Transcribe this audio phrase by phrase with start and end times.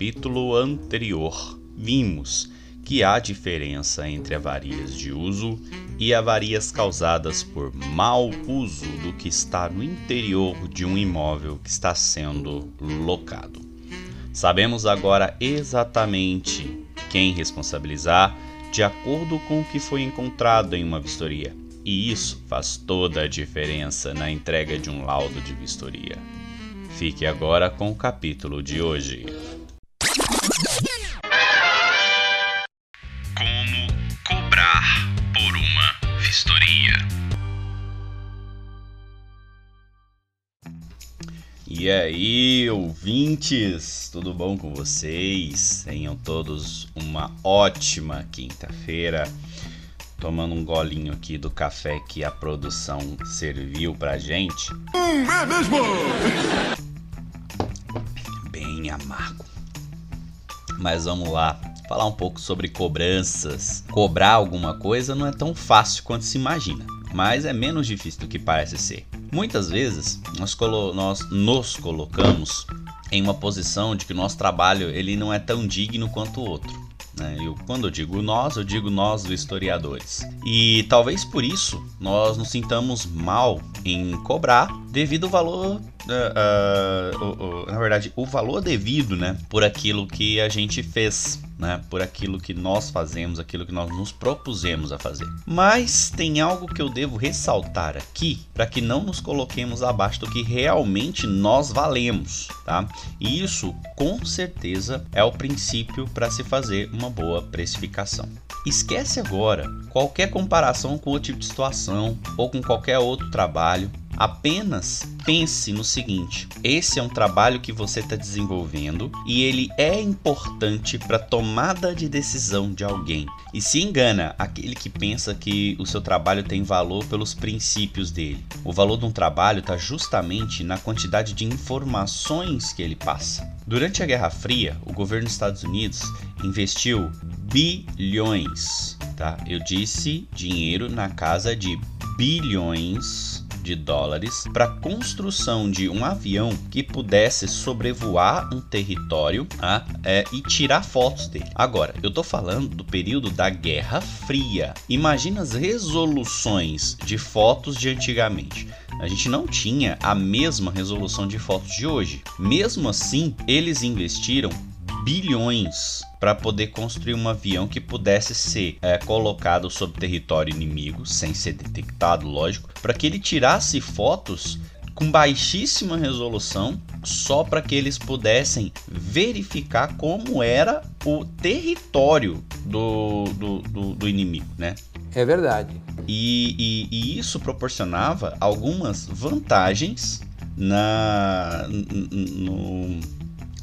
[0.00, 2.50] capítulo anterior, vimos
[2.86, 5.60] que há diferença entre avarias de uso
[5.98, 11.68] e avarias causadas por mau uso do que está no interior de um imóvel que
[11.68, 13.60] está sendo locado.
[14.32, 18.34] Sabemos agora exatamente quem responsabilizar
[18.72, 21.54] de acordo com o que foi encontrado em uma vistoria.
[21.84, 26.16] E isso faz toda a diferença na entrega de um laudo de vistoria.
[26.96, 29.26] Fique agora com o capítulo de hoje.
[41.82, 45.82] E aí, ouvintes, tudo bom com vocês?
[45.82, 49.26] Tenham todos uma ótima quinta-feira.
[50.18, 54.70] Tomando um golinho aqui do café que a produção serviu pra gente.
[54.94, 55.78] Hum, é mesmo?
[58.50, 59.46] Bem amargo.
[60.78, 61.58] Mas vamos lá,
[61.88, 63.82] falar um pouco sobre cobranças.
[63.90, 68.28] Cobrar alguma coisa não é tão fácil quanto se imagina, mas é menos difícil do
[68.28, 69.09] que parece ser.
[69.32, 70.56] Muitas vezes nós,
[70.94, 72.66] nós nos colocamos
[73.12, 76.48] em uma posição de que o nosso trabalho ele não é tão digno quanto o
[76.48, 76.90] outro.
[77.18, 77.36] Né?
[77.40, 80.26] Eu, quando eu digo nós, eu digo nós, os historiadores.
[80.44, 87.62] E talvez por isso nós nos sintamos mal em cobrar devido ao valor uh, uh,
[87.62, 92.00] uh, na verdade, o valor devido, né, por aquilo que a gente fez, né, por
[92.00, 95.28] aquilo que nós fazemos, aquilo que nós nos propusemos a fazer.
[95.46, 100.30] Mas tem algo que eu devo ressaltar aqui para que não nos coloquemos abaixo do
[100.30, 102.88] que realmente nós valemos, tá?
[103.20, 108.28] E isso, com certeza, é o princípio para se fazer uma boa precificação.
[108.66, 115.08] Esquece agora qualquer comparação com outro tipo de situação ou com qualquer outro trabalho Apenas
[115.24, 120.98] pense no seguinte: esse é um trabalho que você está desenvolvendo e ele é importante
[120.98, 123.24] para tomada de decisão de alguém.
[123.54, 128.44] E se engana aquele que pensa que o seu trabalho tem valor pelos princípios dele.
[128.62, 133.50] O valor de um trabalho está justamente na quantidade de informações que ele passa.
[133.66, 136.02] Durante a Guerra Fria, o governo dos Estados Unidos
[136.44, 137.10] investiu
[137.50, 139.38] bilhões, tá?
[139.46, 141.80] Eu disse dinheiro na casa de
[142.18, 143.39] bilhões
[143.70, 150.24] de dólares para a construção de um avião que pudesse sobrevoar um território ah, é,
[150.32, 151.48] e tirar fotos dele.
[151.54, 154.74] Agora, eu estou falando do período da Guerra Fria.
[154.88, 158.66] Imagina as resoluções de fotos de antigamente.
[159.00, 162.24] A gente não tinha a mesma resolução de fotos de hoje.
[162.40, 164.50] Mesmo assim, eles investiram
[165.04, 171.32] bilhões para poder construir um avião que pudesse ser é, colocado sob território inimigo, sem
[171.32, 174.58] ser detectado, lógico, para que ele tirasse fotos
[174.94, 183.58] com baixíssima resolução, só para que eles pudessem verificar como era o território do, do,
[183.62, 184.74] do, do inimigo, né?
[185.14, 185.74] É verdade.
[186.06, 190.20] E, e, e, isso proporcionava algumas vantagens
[190.54, 193.00] na, no,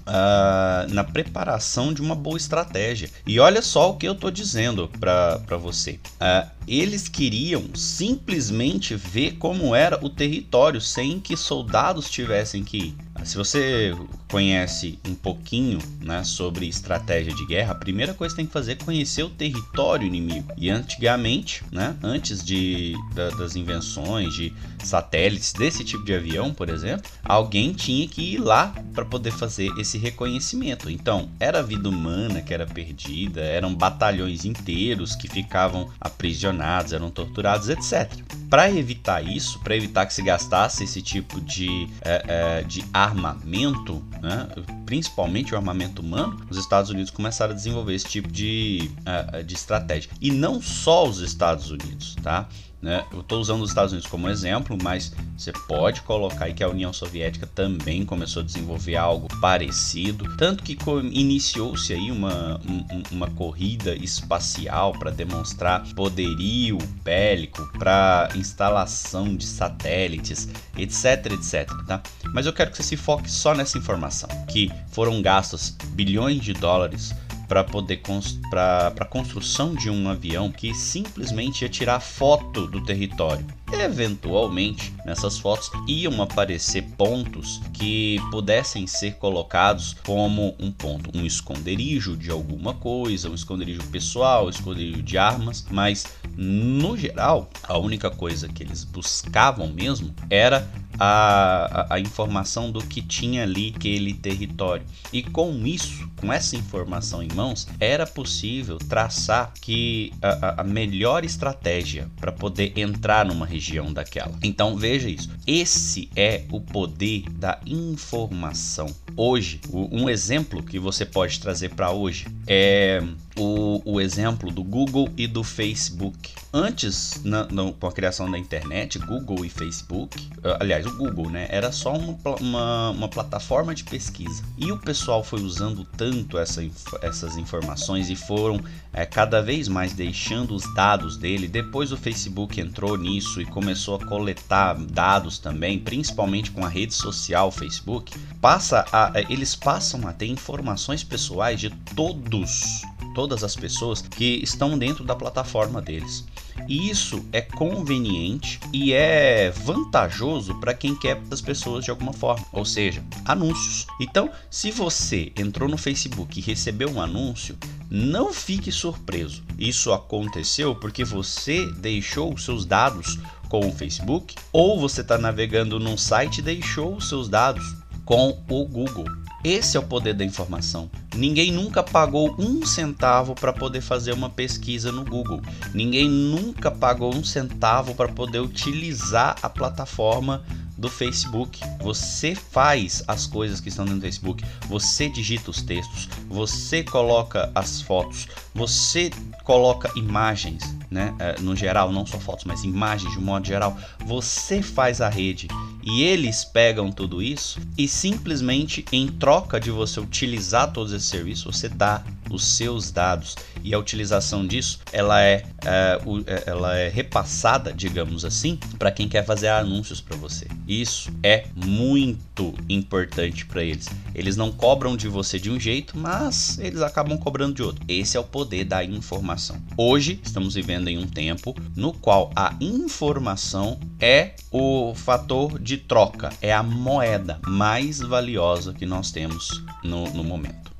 [0.07, 3.09] uh, na preparação de uma boa estratégia.
[3.25, 5.99] E olha só o que eu estou dizendo para você.
[6.21, 12.95] Uh, eles queriam simplesmente ver como era o território sem que soldados tivessem que ir.
[13.23, 13.93] Se você
[14.29, 18.73] conhece um pouquinho né, sobre estratégia de guerra, a primeira coisa que tem que fazer
[18.73, 20.51] é conhecer o território inimigo.
[20.57, 24.53] E antigamente, né, antes de, da, das invenções de
[24.83, 29.71] satélites desse tipo de avião, por exemplo, alguém tinha que ir lá para poder fazer
[29.77, 30.89] esse reconhecimento.
[30.89, 37.69] Então, era vida humana que era perdida, eram batalhões inteiros que ficavam aprisionados, eram torturados,
[37.69, 38.11] etc.
[38.49, 44.03] Para evitar isso, para evitar que se gastasse esse tipo de, é, é, de armamento,
[44.21, 44.47] né,
[44.85, 49.55] principalmente o armamento humano, os Estados Unidos começaram a desenvolver esse tipo de, uh, de
[49.55, 50.09] estratégia.
[50.21, 52.47] E não só os Estados Unidos, tá?
[52.81, 53.03] Né?
[53.11, 56.69] Eu estou usando os Estados Unidos como exemplo, mas você pode colocar aí que a
[56.69, 60.77] União Soviética também começou a desenvolver algo parecido, tanto que
[61.11, 70.47] iniciou-se aí uma, um, uma corrida espacial para demonstrar poderio bélico, para instalação de satélites,
[70.77, 72.01] etc, etc, tá?
[72.31, 76.53] Mas eu quero que você se foque só nessa informação, que foram gastos bilhões de
[76.53, 77.11] dólares
[77.47, 78.01] para poder
[78.49, 83.45] para a construção de um avião que simplesmente ia tirar foto do território.
[83.71, 92.15] Eventualmente, nessas fotos iam aparecer pontos que pudessem ser colocados como um ponto, um esconderijo
[92.15, 96.05] de alguma coisa, um esconderijo pessoal, um esconderijo de armas, mas
[96.37, 100.67] no geral, a única coisa que eles buscavam mesmo era
[100.99, 104.85] a, a, informação do que tinha ali aquele território.
[105.11, 111.23] E com isso, com essa informação em mãos, era possível traçar que a, a melhor
[111.23, 114.33] estratégia para poder entrar numa região daquela.
[114.43, 115.29] Então veja isso.
[115.45, 118.87] Esse é o poder da informação.
[119.19, 123.01] Hoje, um exemplo que você pode trazer para hoje é
[123.35, 126.33] o, o, exemplo do Google e do Facebook.
[126.53, 131.31] Antes, na, na, com a criação da internet, Google e Facebook, eh, aliás, o Google,
[131.31, 134.43] né, era só uma, uma, uma plataforma de pesquisa.
[134.55, 136.63] E o pessoal foi usando tanto essa,
[137.01, 138.61] essas informações e foram
[138.97, 141.47] é, cada vez mais deixando os dados dele.
[141.47, 146.95] Depois o Facebook entrou nisso e começou a coletar dados também, principalmente com a rede
[146.95, 148.11] social Facebook.
[148.41, 152.81] Passa a, eles passam a ter informações pessoais de todos
[153.13, 156.23] todas as pessoas que estão dentro da plataforma deles.
[156.67, 162.45] E isso é conveniente e é vantajoso para quem quer as pessoas de alguma forma,
[162.51, 163.85] ou seja, anúncios.
[163.99, 167.57] Então, se você entrou no Facebook e recebeu um anúncio,
[167.89, 169.43] não fique surpreso.
[169.57, 173.17] Isso aconteceu porque você deixou seus dados
[173.47, 177.75] com o Facebook ou você está navegando num site e deixou os seus dados
[178.05, 179.05] com o Google.
[179.43, 180.89] Esse é o poder da informação.
[181.15, 185.41] Ninguém nunca pagou um centavo para poder fazer uma pesquisa no Google.
[185.73, 190.43] Ninguém nunca pagou um centavo para poder utilizar a plataforma
[190.77, 191.59] do Facebook.
[191.81, 194.43] Você faz as coisas que estão do Facebook.
[194.67, 199.11] Você digita os textos, você coloca as fotos, você
[199.43, 201.13] coloca imagens, né?
[201.19, 203.77] É, no geral, não só fotos, mas imagens de um modo geral.
[204.05, 205.47] Você faz a rede
[205.83, 211.55] e eles pegam tudo isso e simplesmente em troca de você utilizar todos esses serviços,
[211.55, 217.71] você dá os seus dados e a utilização disso ela é, é ela é repassada,
[217.71, 220.47] digamos assim, para quem quer fazer anúncios para você.
[220.67, 223.87] Isso é muito importante para eles.
[224.13, 227.83] Eles não cobram de você de um jeito, mas eles acabam cobrando de outro.
[227.87, 229.61] Esse é o poder da informação.
[229.75, 236.29] Hoje estamos vivendo em um tempo no qual a informação é o fator de troca,
[236.41, 240.71] é a moeda mais valiosa que nós temos no, no momento.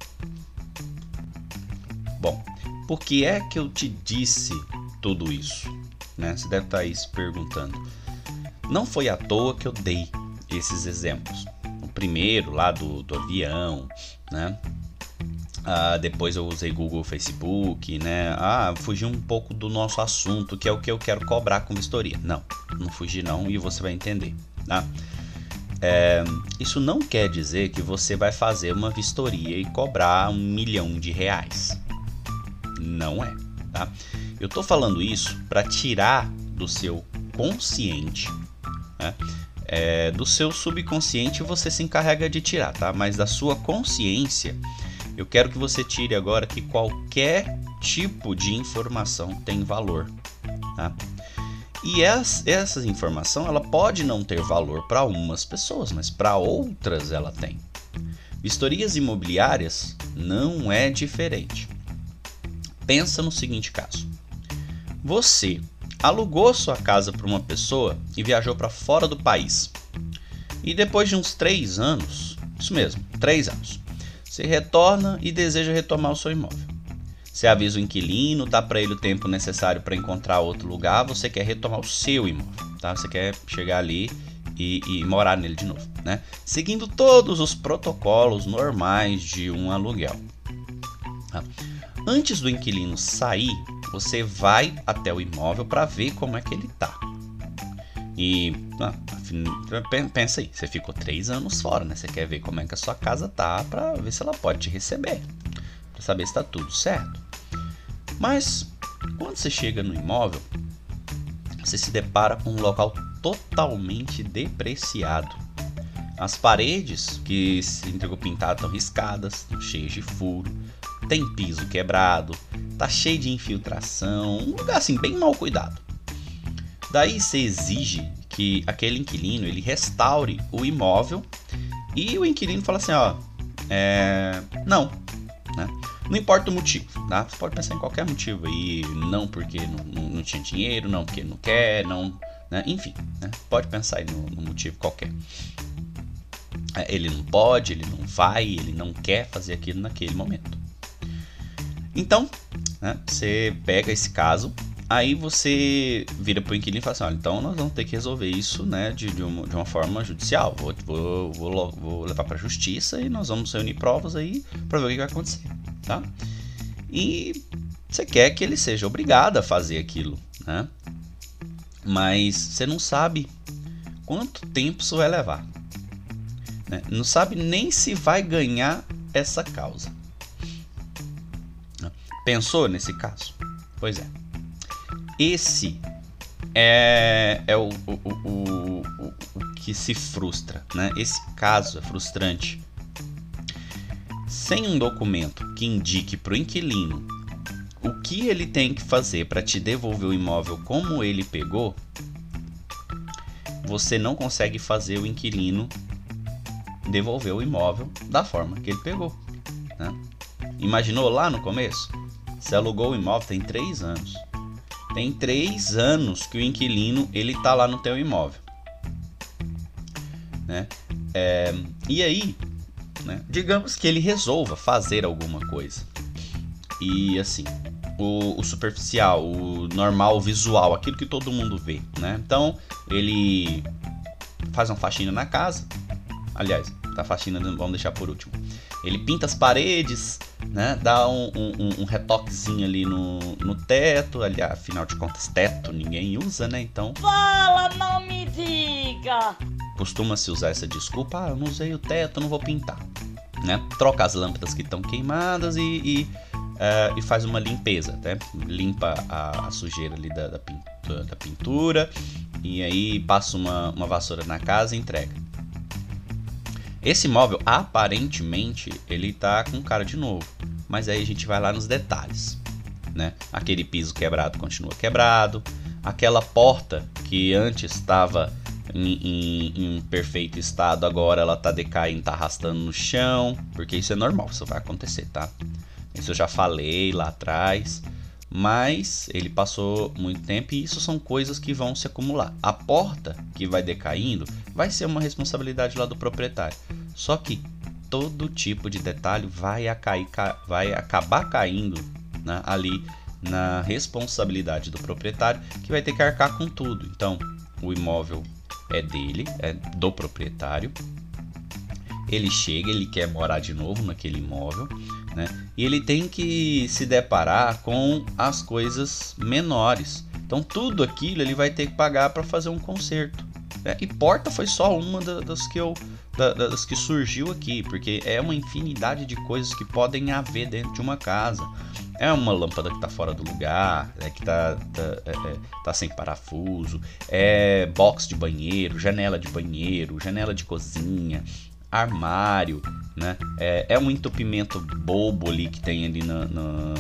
[2.22, 2.42] Bom,
[2.88, 4.54] por que é que eu te disse
[5.02, 5.70] tudo isso?
[6.18, 6.36] Né?
[6.36, 7.78] Você deve estar aí se perguntando.
[8.70, 10.10] Não foi à toa que eu dei
[10.50, 11.46] esses exemplos.
[11.84, 13.90] O primeiro lá do, do avião,
[14.32, 14.58] né?
[15.70, 18.34] Ah, depois eu usei Google, Facebook, né?
[18.38, 21.76] Ah, fugi um pouco do nosso assunto, que é o que eu quero cobrar com
[21.76, 22.18] vistoria.
[22.24, 22.42] Não,
[22.80, 24.34] não fugi não e você vai entender,
[24.66, 24.82] tá?
[25.82, 26.24] É,
[26.58, 31.12] isso não quer dizer que você vai fazer uma vistoria e cobrar um milhão de
[31.12, 31.78] reais.
[32.80, 33.36] Não é,
[33.74, 33.90] tá?
[34.40, 37.04] Eu tô falando isso para tirar do seu
[37.36, 38.30] consciente,
[38.98, 39.14] né?
[39.66, 42.94] É, do seu subconsciente você se encarrega de tirar, tá?
[42.94, 44.56] Mas da sua consciência,
[45.18, 50.10] eu quero que você tire agora que qualquer tipo de informação tem valor,
[50.76, 50.94] tá?
[51.84, 57.32] E essa, informação ela pode não ter valor para umas pessoas, mas para outras ela
[57.32, 57.60] tem.
[58.42, 61.68] Vistorias imobiliárias não é diferente.
[62.86, 64.08] Pensa no seguinte caso:
[65.04, 65.60] você
[66.02, 69.72] alugou sua casa para uma pessoa e viajou para fora do país.
[70.64, 73.80] E depois de uns três anos, isso mesmo, três anos,
[74.38, 76.60] você retorna e deseja retomar o seu imóvel.
[77.34, 81.28] Você avisa o inquilino, dá para ele o tempo necessário para encontrar outro lugar, você
[81.28, 82.96] quer retomar o seu imóvel, tá?
[82.96, 84.12] Você quer chegar ali
[84.56, 86.22] e, e, morar nele de novo, né?
[86.46, 90.16] Seguindo todos os protocolos normais de um aluguel.
[91.32, 91.44] Tá?
[92.08, 93.52] Antes do inquilino sair,
[93.92, 96.94] você vai até o imóvel para ver como é que ele tá.
[98.18, 98.94] E ah,
[100.12, 101.96] pensa aí, você ficou três anos fora, né?
[101.96, 104.60] Você quer ver como é que a sua casa tá para ver se ela pode
[104.60, 105.22] te receber,
[105.94, 107.22] para saber se está tudo certo.
[108.20, 108.68] Mas
[109.18, 110.42] quando você chega no imóvel,
[111.64, 115.36] você se depara com um local totalmente depreciado.
[116.18, 120.52] As paredes que se entregou pintado estão riscadas, estão cheias de furo
[121.08, 122.36] tem piso quebrado,
[122.78, 125.87] tá cheio de infiltração, um lugar assim bem mal cuidado.
[126.92, 131.24] Daí você exige que aquele inquilino ele restaure o imóvel
[131.96, 133.16] e o inquilino fala assim, ó,
[133.70, 134.92] é, não,
[135.56, 135.68] né?
[136.10, 137.24] Não importa o motivo, tá?
[137.24, 141.06] Você pode pensar em qualquer motivo aí, não porque não, não, não tinha dinheiro, não
[141.06, 142.18] porque não quer, não.
[142.50, 142.64] Né?
[142.66, 143.30] Enfim, né?
[143.50, 145.12] pode pensar aí no, no motivo qualquer.
[146.76, 150.58] É, ele não pode, ele não vai, ele não quer fazer aquilo naquele momento.
[151.94, 152.30] Então,
[152.80, 154.54] né, você pega esse caso,
[154.90, 158.30] aí você vira para o inquilino e fala assim: então nós vamos ter que resolver
[158.30, 160.56] isso né, de, de, uma, de uma forma judicial.
[160.58, 164.80] Vou, vou, vou, vou levar para a justiça e nós vamos reunir provas aí para
[164.80, 165.48] ver o que vai acontecer.
[165.84, 166.02] Tá?
[166.90, 167.44] E
[167.90, 170.68] você quer que ele seja obrigado a fazer aquilo, né?
[171.86, 173.28] Mas você não sabe
[174.06, 175.46] quanto tempo isso vai levar.
[176.70, 176.82] Né?
[176.90, 179.96] Não sabe nem se vai ganhar essa causa.
[182.28, 183.34] Pensou nesse caso?
[183.80, 184.27] Pois é.
[185.20, 185.80] Esse
[186.54, 188.84] é, é o, o, o,
[189.36, 190.66] o, que se frustra.
[190.74, 190.92] Né?
[190.96, 192.62] Esse caso é frustrante.
[194.28, 197.06] Sem um documento que indique para o inquilino
[197.82, 201.76] o que ele tem que fazer para te devolver o imóvel como ele pegou,
[203.66, 205.68] você não consegue fazer o inquilino
[206.90, 209.16] devolver o imóvel da forma que ele pegou.
[209.78, 209.94] Né?
[210.60, 211.90] Imaginou lá no começo?
[212.40, 214.16] Você alugou o imóvel tem três anos.
[214.98, 218.42] Tem três anos que o inquilino ele tá lá no teu imóvel,
[220.48, 220.68] né?
[221.14, 221.54] É,
[221.88, 222.36] e aí,
[223.04, 223.22] né?
[223.30, 225.86] Digamos que ele resolva fazer alguma coisa
[226.82, 227.44] e assim
[228.00, 232.20] o, o, superficial, o normal, o visual, aquilo que todo mundo vê, né?
[232.26, 232.58] Então
[232.90, 233.64] ele
[234.52, 235.68] faz uma faxina na casa,
[236.34, 238.34] aliás, tá faxina vamos deixar por último.
[238.84, 240.78] Ele pinta as paredes, né?
[240.82, 246.18] Dá um, um, um retoquezinho ali no, no teto, ali, afinal de contas, teto ninguém
[246.18, 246.62] usa, né?
[246.62, 246.94] Então.
[247.00, 249.36] Fala, não me diga!
[249.78, 252.80] Costuma-se usar essa desculpa, ah, eu não usei o teto, não vou pintar.
[253.44, 253.62] Né?
[253.78, 256.04] Troca as lâmpadas que estão queimadas e, e,
[256.34, 258.18] uh, e, faz uma limpeza, né?
[258.48, 261.90] Limpa a, a sujeira ali da, da, pintura, da, pintura,
[262.44, 265.14] e aí passa uma, uma vassoura na casa e entrega.
[266.88, 270.26] Esse móvel, aparentemente, ele tá com cara de novo.
[270.70, 272.38] Mas aí a gente vai lá nos detalhes.
[272.96, 273.12] Né?
[273.30, 275.44] Aquele piso quebrado continua quebrado.
[275.84, 278.32] Aquela porta que antes estava
[278.74, 283.38] em, em, em, perfeito estado, agora ela tá decaindo, tá arrastando no chão.
[283.52, 285.30] Porque isso é normal, isso vai acontecer, tá?
[285.94, 287.84] Isso eu já falei lá atrás.
[288.30, 292.34] Mas ele passou muito tempo e isso são coisas que vão se acumular.
[292.44, 296.58] A porta que vai decaindo vai ser uma responsabilidade lá do proprietário.
[296.94, 297.42] Só que
[297.90, 300.08] todo tipo de detalhe vai, cair,
[300.48, 301.82] vai acabar caindo
[302.24, 302.84] né, ali
[303.22, 306.86] na responsabilidade do proprietário, que vai ter que arcar com tudo.
[306.86, 307.18] Então,
[307.62, 308.24] o imóvel
[308.72, 310.72] é dele, é do proprietário.
[312.10, 314.68] Ele chega, ele quer morar de novo naquele imóvel
[315.18, 315.28] né?
[315.58, 320.06] E ele tem que se deparar com as coisas menores.
[320.24, 323.26] Então tudo aquilo ele vai ter que pagar para fazer um conserto.
[323.64, 323.76] Né?
[323.82, 325.74] E porta foi só uma das que eu
[326.16, 330.82] das que surgiu aqui, porque é uma infinidade de coisas que podem haver dentro de
[330.82, 331.48] uma casa.
[332.00, 335.90] É uma lâmpada que está fora do lugar, é que está tá, é, tá sem
[335.90, 341.24] parafuso, é box de banheiro, janela de banheiro, janela de cozinha,
[341.72, 342.62] armário,
[342.96, 343.18] né?
[343.38, 346.74] É, é, um entupimento bobo ali que tem ali na, na,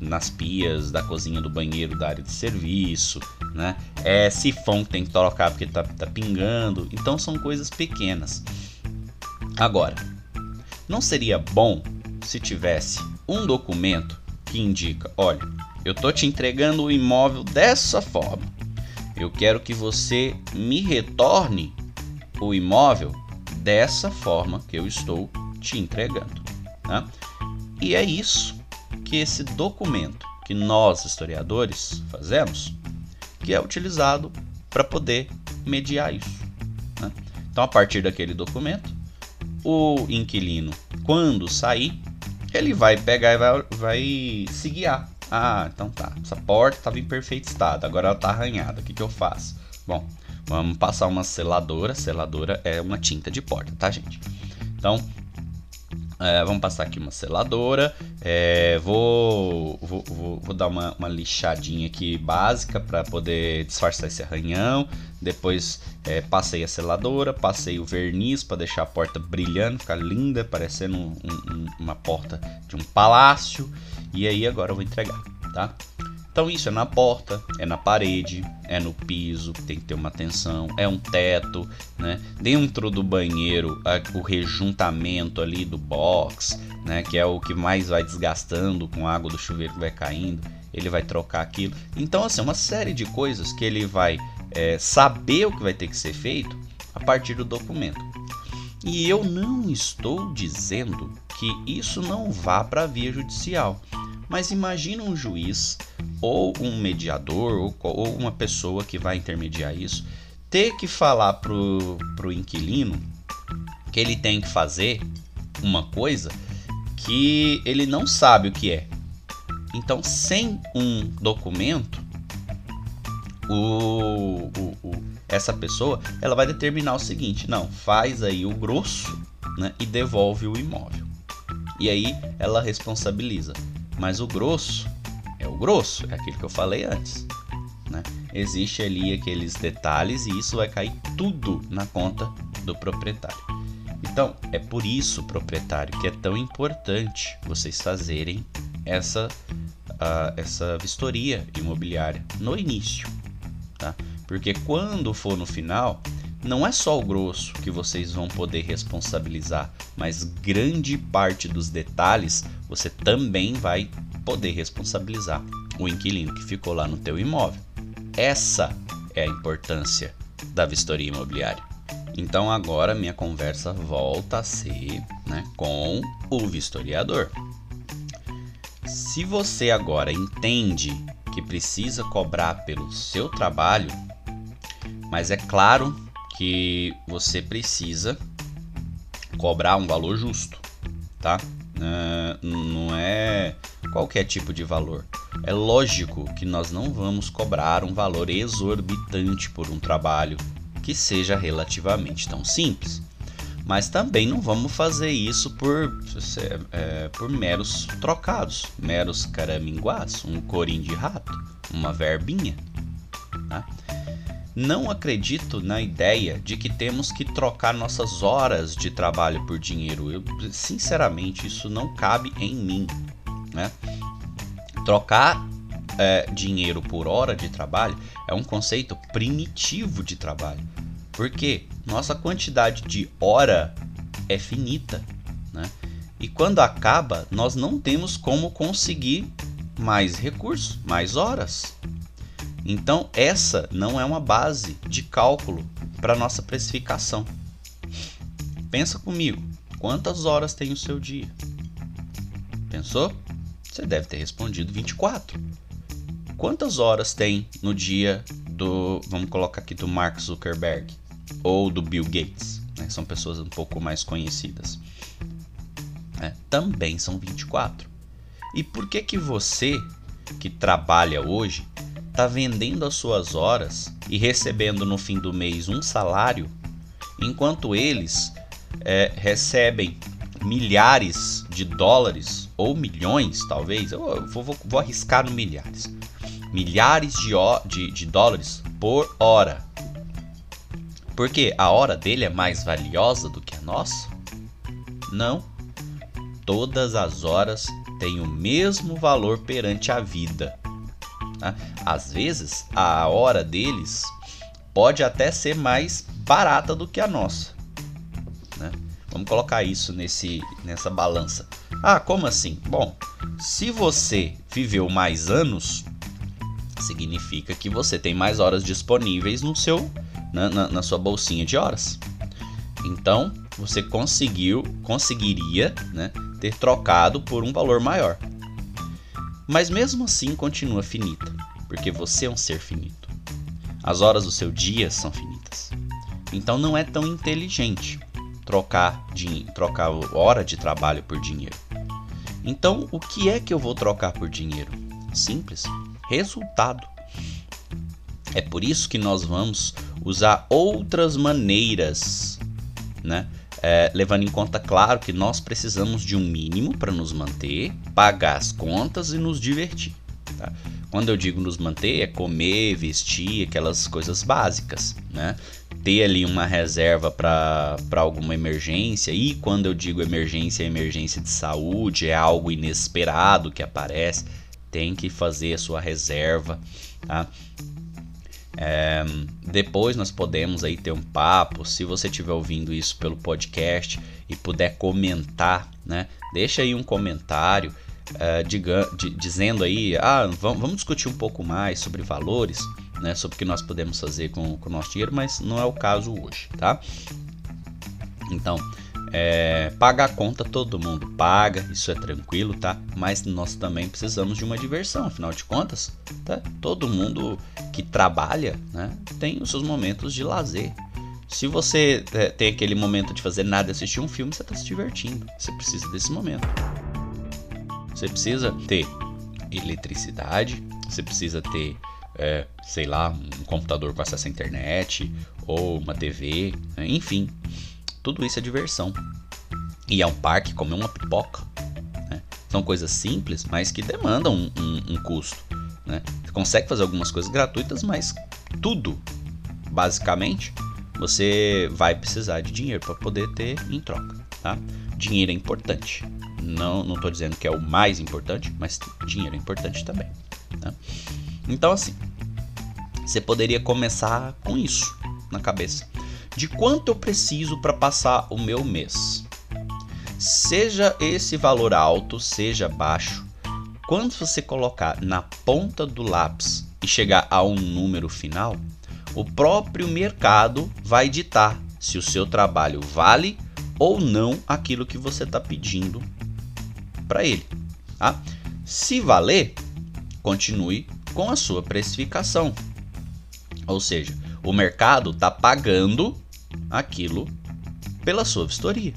[0.00, 3.20] nas pias da cozinha, do banheiro, da área de serviço,
[3.54, 3.76] né?
[4.04, 6.88] É sifão que tem que trocar porque tá, tá pingando.
[6.92, 8.42] Então são coisas pequenas.
[9.58, 9.96] Agora,
[10.88, 11.82] não seria bom
[12.22, 15.40] se tivesse um documento que indica, olha,
[15.84, 18.42] eu tô te entregando o imóvel dessa forma.
[19.16, 21.74] Eu quero que você me retorne
[22.40, 23.12] o imóvel
[23.68, 25.28] dessa forma que eu estou
[25.60, 26.42] te entregando.
[26.86, 27.06] Né?
[27.82, 28.58] E é isso
[29.04, 32.74] que esse documento que nós historiadores fazemos,
[33.40, 34.32] que é utilizado
[34.70, 35.28] para poder
[35.66, 36.46] mediar isso.
[36.98, 37.12] Né?
[37.52, 38.90] Então, a partir daquele documento,
[39.62, 40.72] o inquilino,
[41.04, 42.00] quando sair,
[42.54, 45.10] ele vai pegar e vai, vai se guiar.
[45.30, 46.10] Ah, então tá.
[46.22, 48.80] Essa porta estava em perfeito estado, agora ela está arranhada.
[48.80, 49.60] O que, que eu faço?
[49.86, 50.08] Bom,
[50.48, 51.94] Vamos passar uma seladora.
[51.94, 54.18] Seladora é uma tinta de porta, tá, gente?
[54.76, 54.98] Então,
[56.18, 57.94] é, vamos passar aqui uma seladora.
[58.20, 64.22] É, vou, vou, vou, vou, dar uma, uma, lixadinha aqui básica para poder disfarçar esse
[64.22, 64.88] arranhão.
[65.20, 70.44] Depois é, passei a seladora, passei o verniz para deixar a porta brilhando, ficar linda,
[70.44, 73.70] parecendo um, um, uma porta de um palácio.
[74.12, 75.74] E aí agora eu vou entregar, tá?
[76.38, 80.08] Então isso é na porta, é na parede, é no piso, tem que ter uma
[80.08, 81.68] tensão, é um teto,
[81.98, 82.20] né?
[82.40, 83.82] Dentro do banheiro,
[84.14, 87.02] o rejuntamento ali do box, né?
[87.02, 90.40] Que é o que mais vai desgastando com a água do chuveiro que vai caindo,
[90.72, 91.74] ele vai trocar aquilo.
[91.96, 94.16] Então assim, uma série de coisas que ele vai
[94.52, 96.56] é, saber o que vai ter que ser feito
[96.94, 97.98] a partir do documento.
[98.84, 103.80] E eu não estou dizendo que isso não vá para a via judicial.
[104.28, 105.78] Mas imagina um juiz
[106.20, 110.04] ou um mediador ou, uma pessoa que vai intermediar isso
[110.50, 113.00] ter que falar pro, pro inquilino
[113.92, 115.00] que ele tem que fazer
[115.62, 116.30] uma coisa
[116.96, 118.86] que ele não sabe o que é.
[119.74, 122.00] Então, sem um documento,
[123.48, 129.18] o, o, o, essa pessoa ela vai determinar o seguinte: não, faz aí o grosso
[129.58, 131.06] né, e devolve o imóvel.
[131.80, 133.52] E aí ela responsabiliza.
[133.98, 134.88] Mas o grosso
[135.38, 137.26] é o grosso, é aquilo que eu falei antes.
[137.90, 138.02] Né?
[138.32, 142.26] Existe ali aqueles detalhes e isso vai cair tudo na conta
[142.64, 143.38] do proprietário.
[144.02, 148.44] Então, é por isso, proprietário, que é tão importante vocês fazerem
[148.84, 149.28] essa,
[149.90, 153.08] uh, essa vistoria imobiliária no início.
[153.76, 153.94] Tá?
[154.26, 156.02] Porque quando for no final,
[156.42, 162.44] não é só o grosso que vocês vão poder responsabilizar, mas grande parte dos detalhes
[162.68, 163.90] você também vai
[164.24, 165.42] poder responsabilizar
[165.78, 167.60] o inquilino que ficou lá no teu imóvel.
[168.16, 168.76] Essa
[169.14, 170.14] é a importância
[170.48, 171.62] da vistoria imobiliária.
[172.16, 177.30] Então agora minha conversa volta a ser né, com o vistoriador.
[178.86, 180.90] Se você agora entende
[181.32, 183.90] que precisa cobrar pelo seu trabalho,
[185.10, 186.07] mas é claro
[186.38, 188.16] que você precisa
[189.36, 190.56] cobrar um valor justo,
[191.20, 191.36] tá?
[191.76, 193.56] Uh, não é
[193.92, 195.04] qualquer tipo de valor.
[195.42, 200.36] É lógico que nós não vamos cobrar um valor exorbitante por um trabalho
[200.80, 203.02] que seja relativamente tão simples.
[203.66, 206.00] Mas também não vamos fazer isso por,
[206.70, 211.32] é, por meros trocados, meros caraminguás, um corim de rato,
[211.72, 212.56] uma verbinha.
[213.48, 213.66] Tá?
[214.58, 220.10] Não acredito na ideia de que temos que trocar nossas horas de trabalho por dinheiro.
[220.10, 222.84] Eu, sinceramente, isso não cabe em mim.
[223.54, 223.70] Né?
[224.84, 225.46] Trocar
[225.96, 230.68] é, dinheiro por hora de trabalho é um conceito primitivo de trabalho.
[231.12, 233.72] Porque nossa quantidade de hora
[234.28, 235.04] é finita.
[235.52, 235.70] Né?
[236.18, 239.32] E quando acaba, nós não temos como conseguir
[239.78, 241.74] mais recursos, mais horas.
[242.70, 245.66] Então, essa não é uma base de cálculo
[246.02, 247.24] para nossa precificação.
[248.70, 249.42] Pensa comigo,
[249.78, 251.26] quantas horas tem o seu dia?
[252.68, 253.10] Pensou?
[253.62, 255.40] Você deve ter respondido 24.
[256.36, 260.94] Quantas horas tem no dia do, vamos colocar aqui do Mark Zuckerberg
[261.42, 262.60] ou do Bill Gates?
[262.76, 262.90] Né?
[262.90, 264.78] São pessoas um pouco mais conhecidas.
[266.20, 267.88] É, também são 24.
[268.54, 269.80] E por que que você
[270.38, 271.66] que trabalha hoje
[272.18, 276.50] está vendendo as suas horas e recebendo no fim do mês um salário,
[277.22, 278.32] enquanto eles
[278.80, 279.96] é, recebem
[280.42, 285.86] milhares de dólares ou milhões, talvez, eu vou, vou, vou arriscar no milhares,
[286.52, 287.34] milhares de,
[287.66, 289.64] de, de dólares por hora.
[291.14, 294.08] Porque a hora dele é mais valiosa do que a nossa?
[295.12, 295.44] Não.
[296.44, 297.68] Todas as horas
[298.00, 300.57] têm o mesmo valor perante a vida.
[301.40, 301.54] Né?
[301.84, 304.04] Às vezes, a hora deles
[304.74, 307.52] pode até ser mais barata do que a nossa.
[308.58, 308.70] Né?
[309.10, 311.48] Vamos colocar isso nesse, nessa balança.
[311.82, 312.60] Ah, como assim?
[312.68, 312.96] Bom,
[313.38, 315.84] se você viveu mais anos,
[316.80, 319.90] significa que você tem mais horas disponíveis no seu,
[320.32, 321.98] na, na, na sua bolsinha de horas.
[322.84, 328.16] Então, você conseguiu, conseguiria né, ter trocado por um valor maior.
[329.48, 331.34] Mas mesmo assim continua finita,
[331.66, 333.08] porque você é um ser finito.
[333.82, 335.70] As horas do seu dia são finitas.
[336.30, 337.98] Então não é tão inteligente
[338.44, 341.56] trocar, de, trocar hora de trabalho por dinheiro.
[342.44, 344.70] Então o que é que eu vou trocar por dinheiro?
[345.14, 345.64] Simples,
[346.10, 346.86] resultado.
[348.34, 352.38] É por isso que nós vamos usar outras maneiras,
[353.02, 353.26] né?
[353.62, 358.36] É, levando em conta, claro, que nós precisamos de um mínimo para nos manter, pagar
[358.36, 359.94] as contas e nos divertir.
[360.36, 360.52] Tá?
[360.90, 365.36] Quando eu digo nos manter, é comer, vestir, aquelas coisas básicas, né?
[365.84, 371.28] Ter ali uma reserva para alguma emergência, e quando eu digo emergência, é emergência de
[371.28, 374.24] saúde, é algo inesperado que aparece.
[374.70, 376.58] tem que fazer a sua reserva,
[377.06, 377.26] tá?
[378.60, 379.04] É,
[379.40, 381.64] depois nós podemos aí ter um papo.
[381.64, 386.08] Se você estiver ouvindo isso pelo podcast e puder comentar, né?
[386.34, 387.72] Deixa aí um comentário
[388.18, 392.58] é, diga, di, dizendo aí, ah, vamos, vamos, discutir um pouco mais sobre valores,
[393.00, 393.14] né?
[393.14, 395.72] Sobre o que nós podemos fazer com, com o nosso dinheiro, mas não é o
[395.72, 396.80] caso hoje, tá?
[398.30, 398.56] Então,
[399.12, 402.76] é, pagar a conta todo mundo paga, isso é tranquilo, tá?
[402.96, 405.92] Mas nós também precisamos de uma diversão, afinal de contas,
[406.24, 406.40] tá?
[406.60, 407.38] Todo mundo
[407.72, 410.72] que trabalha, né, tem os seus momentos de lazer.
[411.28, 414.64] Se você é, tem aquele momento de fazer nada, assistir um filme, você está se
[414.64, 415.26] divertindo.
[415.38, 416.46] Você precisa desse momento.
[417.90, 418.86] Você precisa ter
[419.50, 421.76] eletricidade, você precisa ter,
[422.16, 425.12] é, sei lá, um computador com acesso à internet
[425.46, 426.86] ou uma TV, né?
[426.86, 427.28] enfim
[428.02, 428.92] tudo isso é diversão.
[429.88, 431.42] E um parque comer uma pipoca.
[432.10, 432.22] Né?
[432.48, 435.36] São coisas simples, mas que demandam um, um, um custo.
[435.86, 436.02] Né?
[436.24, 438.14] Você consegue fazer algumas coisas gratuitas, mas
[438.60, 439.00] tudo,
[439.70, 440.52] basicamente,
[440.98, 444.16] você vai precisar de dinheiro para poder ter em troca.
[444.42, 444.58] Tá?
[444.96, 446.04] Dinheiro é importante.
[446.42, 450.08] Não não estou dizendo que é o mais importante, mas dinheiro é importante também.
[450.60, 450.72] Tá?
[451.48, 451.94] Então, assim,
[453.06, 454.96] você poderia começar com isso
[455.30, 455.86] na cabeça
[456.38, 459.24] de quanto eu preciso para passar o meu mês.
[460.16, 463.26] Seja esse valor alto, seja baixo,
[463.88, 468.54] quando você colocar na ponta do lápis e chegar a um número final,
[469.16, 473.36] o próprio mercado vai ditar se o seu trabalho vale
[473.76, 476.00] ou não aquilo que você está pedindo
[477.08, 477.44] para ele.
[477.98, 478.16] Tá?
[478.64, 479.54] Se valer,
[480.22, 482.54] continue com a sua precificação.
[483.66, 486.16] Ou seja, o mercado está pagando
[486.70, 487.28] aquilo
[488.04, 488.94] pela sua vistoria.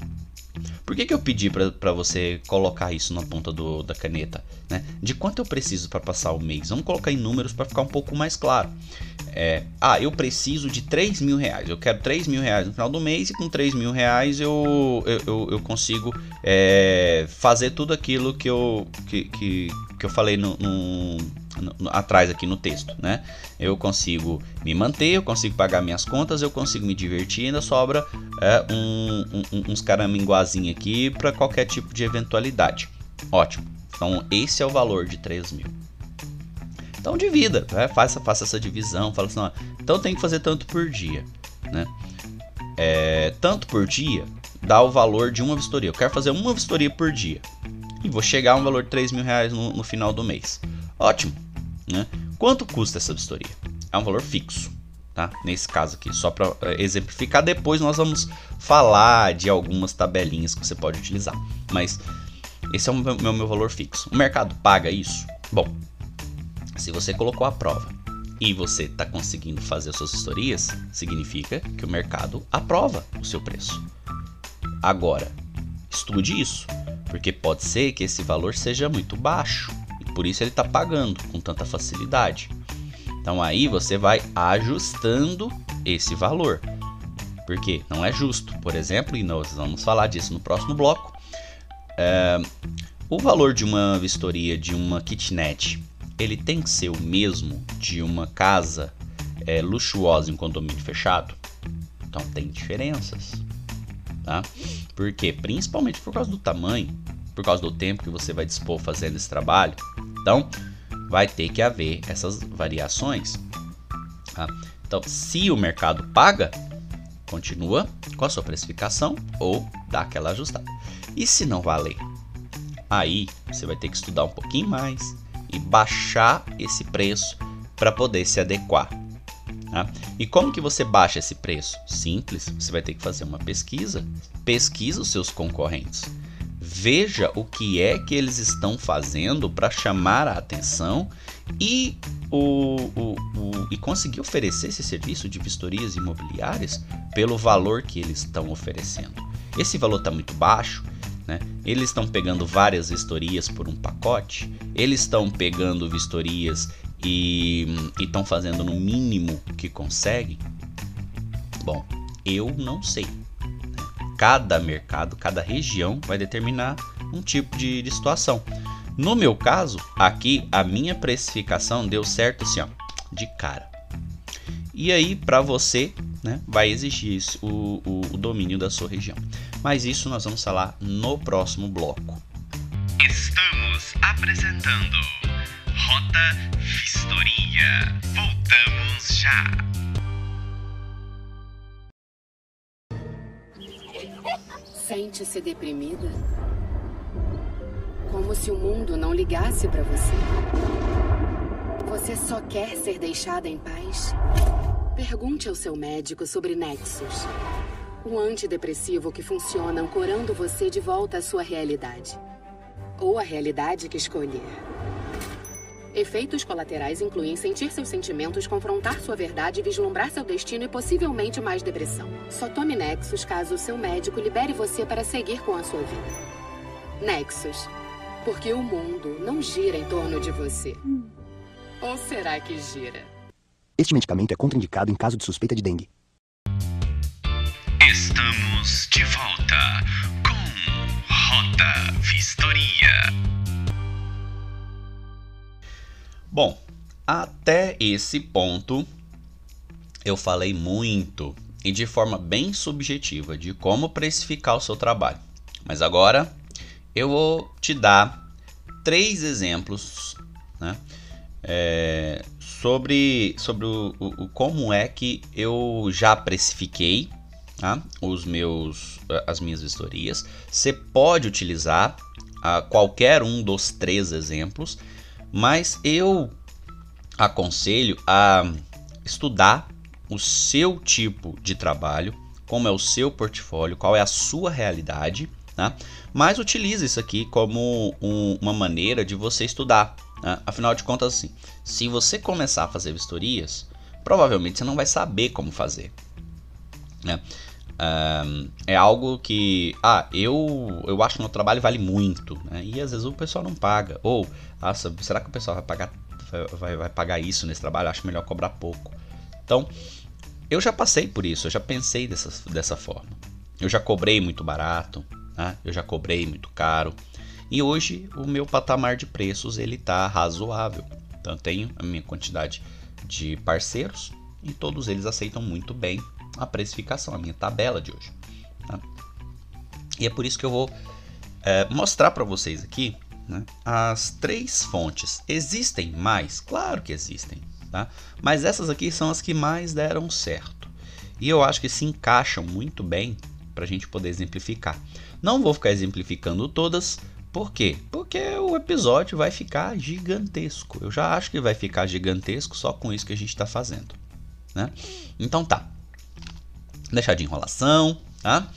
[0.84, 4.44] Por que, que eu pedi para você colocar isso na ponta do, da caneta?
[4.68, 4.84] Né?
[5.02, 6.68] De quanto eu preciso para passar o mês?
[6.68, 8.68] Vamos colocar em números para ficar um pouco mais claro.
[9.34, 11.68] É, ah, eu preciso de 3 mil reais.
[11.68, 15.02] Eu quero 3 mil reais no final do mês e com 3 mil reais eu,
[15.26, 20.58] eu, eu consigo é, fazer tudo aquilo que eu, que, que, que eu falei no,
[20.58, 21.16] no
[21.90, 23.22] atrás aqui no texto, né?
[23.58, 28.06] Eu consigo me manter, eu consigo pagar minhas contas, eu consigo me divertir, ainda sobra
[28.40, 32.88] é, um, um, uns caraminguazinhos aqui para qualquer tipo de eventualidade.
[33.30, 33.66] Ótimo.
[33.94, 35.66] Então esse é o valor de 3 mil.
[36.98, 37.88] Então divida, né?
[37.88, 41.24] faça, faça essa divisão, fala assim, ó, então tem que fazer tanto por dia,
[41.70, 41.84] né?
[42.76, 44.24] É, tanto por dia
[44.62, 45.90] dá o valor de uma vistoria.
[45.90, 47.40] Eu quero fazer uma vistoria por dia
[48.04, 50.60] e vou chegar a um valor de 3 mil reais no, no final do mês.
[50.98, 51.41] Ótimo.
[51.90, 52.06] Né?
[52.38, 53.50] Quanto custa essa vistoria?
[53.90, 54.70] É um valor fixo.
[55.14, 55.30] Tá?
[55.44, 60.66] Nesse caso aqui, só para eh, exemplificar, depois nós vamos falar de algumas tabelinhas que
[60.66, 61.34] você pode utilizar.
[61.70, 62.00] Mas
[62.72, 64.08] esse é o meu, meu, valor fixo.
[64.10, 65.26] O mercado paga isso?
[65.52, 65.68] Bom,
[66.76, 67.92] se você colocou a prova
[68.40, 73.40] e você está conseguindo fazer as suas historias, significa que o mercado aprova o seu
[73.42, 73.84] preço.
[74.82, 75.30] Agora,
[75.90, 76.66] estude isso,
[77.10, 79.70] porque pode ser que esse valor seja muito baixo
[80.14, 82.50] por isso ele está pagando com tanta facilidade.
[83.20, 85.50] Então aí você vai ajustando
[85.84, 86.60] esse valor.
[87.46, 88.56] Porque não é justo.
[88.58, 91.12] Por exemplo, e nós vamos falar disso no próximo bloco.
[91.96, 92.40] É,
[93.08, 95.82] o valor de uma vistoria de uma kitnet
[96.18, 98.92] ele tem que ser o mesmo de uma casa
[99.46, 101.34] é, luxuosa em condomínio fechado?
[102.04, 103.32] Então tem diferenças.
[104.24, 104.42] Tá?
[104.94, 106.88] Porque principalmente por causa do tamanho,
[107.34, 109.74] por causa do tempo que você vai dispor fazendo esse trabalho.
[110.22, 110.48] Então,
[111.10, 113.38] vai ter que haver essas variações.
[114.34, 114.46] Tá?
[114.86, 116.50] Então, se o mercado paga,
[117.28, 120.64] continua com a sua precificação ou dá aquela ajustada.
[121.16, 121.96] E se não valer,
[122.88, 125.14] aí você vai ter que estudar um pouquinho mais
[125.52, 127.36] e baixar esse preço
[127.76, 128.88] para poder se adequar.
[129.70, 129.90] Tá?
[130.18, 131.76] E como que você baixa esse preço?
[131.86, 134.06] Simples, você vai ter que fazer uma pesquisa.
[134.44, 136.04] Pesquisa os seus concorrentes
[136.72, 141.08] veja o que é que eles estão fazendo para chamar a atenção
[141.60, 141.98] e,
[142.30, 146.82] o, o, o, e conseguir oferecer esse serviço de vistorias imobiliárias
[147.14, 149.14] pelo valor que eles estão oferecendo.
[149.58, 150.82] Esse valor está muito baixo,
[151.26, 151.38] né?
[151.62, 156.70] eles estão pegando várias vistorias por um pacote, eles estão pegando vistorias
[157.04, 157.66] e
[158.00, 160.38] estão fazendo no mínimo que conseguem.
[161.64, 161.84] Bom,
[162.24, 163.06] eu não sei
[164.22, 166.76] cada mercado, cada região vai determinar
[167.12, 168.40] um tipo de, de situação.
[168.96, 172.68] No meu caso, aqui a minha precificação deu certo assim, ó,
[173.12, 173.68] de cara.
[174.72, 179.16] E aí, para você, né, vai exigir isso, o, o, o domínio da sua região.
[179.60, 182.22] Mas isso nós vamos falar no próximo bloco.
[183.04, 184.98] Estamos apresentando
[185.66, 188.00] Rota Vistoria.
[188.14, 189.61] Voltamos já.
[195.02, 196.08] Sente-se deprimida?
[198.12, 200.12] Como se o mundo não ligasse para você.
[201.88, 204.14] Você só quer ser deixada em paz?
[204.94, 207.26] Pergunte ao seu médico sobre Nexus.
[208.04, 212.16] O antidepressivo que funciona ancorando você de volta à sua realidade.
[213.00, 214.71] Ou a realidade que escolher.
[215.94, 221.62] Efeitos colaterais incluem sentir seus sentimentos, confrontar sua verdade, vislumbrar seu destino e possivelmente mais
[221.62, 222.08] depressão.
[222.30, 226.32] Só tome Nexus caso o seu médico libere você para seguir com a sua vida.
[227.02, 227.68] Nexus.
[228.24, 230.74] Porque o mundo não gira em torno de você.
[231.82, 233.04] Ou será que gira?
[233.76, 235.90] Este medicamento é contraindicado em caso de suspeita de dengue.
[246.32, 246.58] Bom,
[247.06, 248.86] até esse ponto
[250.02, 255.18] eu falei muito e de forma bem subjetiva de como precificar o seu trabalho.
[255.62, 256.34] Mas agora
[256.94, 258.34] eu vou te dar
[258.82, 260.16] três exemplos
[260.58, 260.74] né,
[261.42, 267.10] é, sobre, sobre o, o, como é que eu já precifiquei
[267.58, 270.24] tá, os meus, as minhas vistorias.
[270.50, 271.94] Você pode utilizar
[272.38, 274.78] uh, qualquer um dos três exemplos
[275.32, 276.30] mas eu
[277.16, 278.44] aconselho a
[279.04, 279.68] estudar
[280.08, 282.14] o seu tipo de trabalho,
[282.46, 285.74] como é o seu portfólio, qual é a sua realidade, tá?
[286.12, 289.96] Mas utilize isso aqui como um, uma maneira de você estudar.
[290.22, 290.38] Né?
[290.44, 291.30] Afinal de contas, assim,
[291.64, 293.66] se você começar a fazer vistorias,
[294.04, 295.90] provavelmente você não vai saber como fazer.
[297.02, 297.20] Né?
[298.66, 302.64] É algo que, ah, eu, eu acho que meu trabalho vale muito, né?
[302.64, 303.98] E às vezes o pessoal não paga.
[304.02, 304.26] Ou,
[304.60, 305.92] ah, será que o pessoal vai pagar,
[306.52, 307.88] vai, vai pagar isso nesse trabalho?
[307.88, 308.92] Acho melhor cobrar pouco.
[309.44, 309.68] Então,
[310.50, 313.10] eu já passei por isso, eu já pensei dessa, dessa forma.
[313.60, 315.04] Eu já cobrei muito barato,
[315.36, 315.56] né?
[315.64, 316.94] eu já cobrei muito caro.
[317.50, 320.84] E hoje o meu patamar de preços ele tá razoável.
[321.20, 322.62] Então eu tenho a minha quantidade
[323.04, 326.02] de parceiros e todos eles aceitam muito bem
[326.36, 328.12] a precificação, a minha tabela de hoje.
[328.66, 328.78] Tá?
[329.98, 330.70] E é por isso que eu vou
[331.42, 332.96] é, mostrar para vocês aqui
[333.28, 335.22] né, as três fontes.
[335.28, 336.40] Existem mais?
[336.40, 337.40] Claro que existem,
[337.70, 337.88] tá?
[338.20, 340.68] mas essas aqui são as que mais deram certo.
[341.20, 343.16] E eu acho que se encaixam muito bem
[343.54, 344.78] para a gente poder exemplificar.
[345.20, 346.98] Não vou ficar exemplificando todas,
[347.32, 347.76] por quê?
[347.90, 350.78] Porque o episódio vai ficar gigantesco.
[350.82, 353.94] Eu já acho que vai ficar gigantesco só com isso que a gente está fazendo.
[354.54, 354.70] Né?
[355.18, 355.66] Então tá
[356.92, 358.48] deixar de enrolação, tá?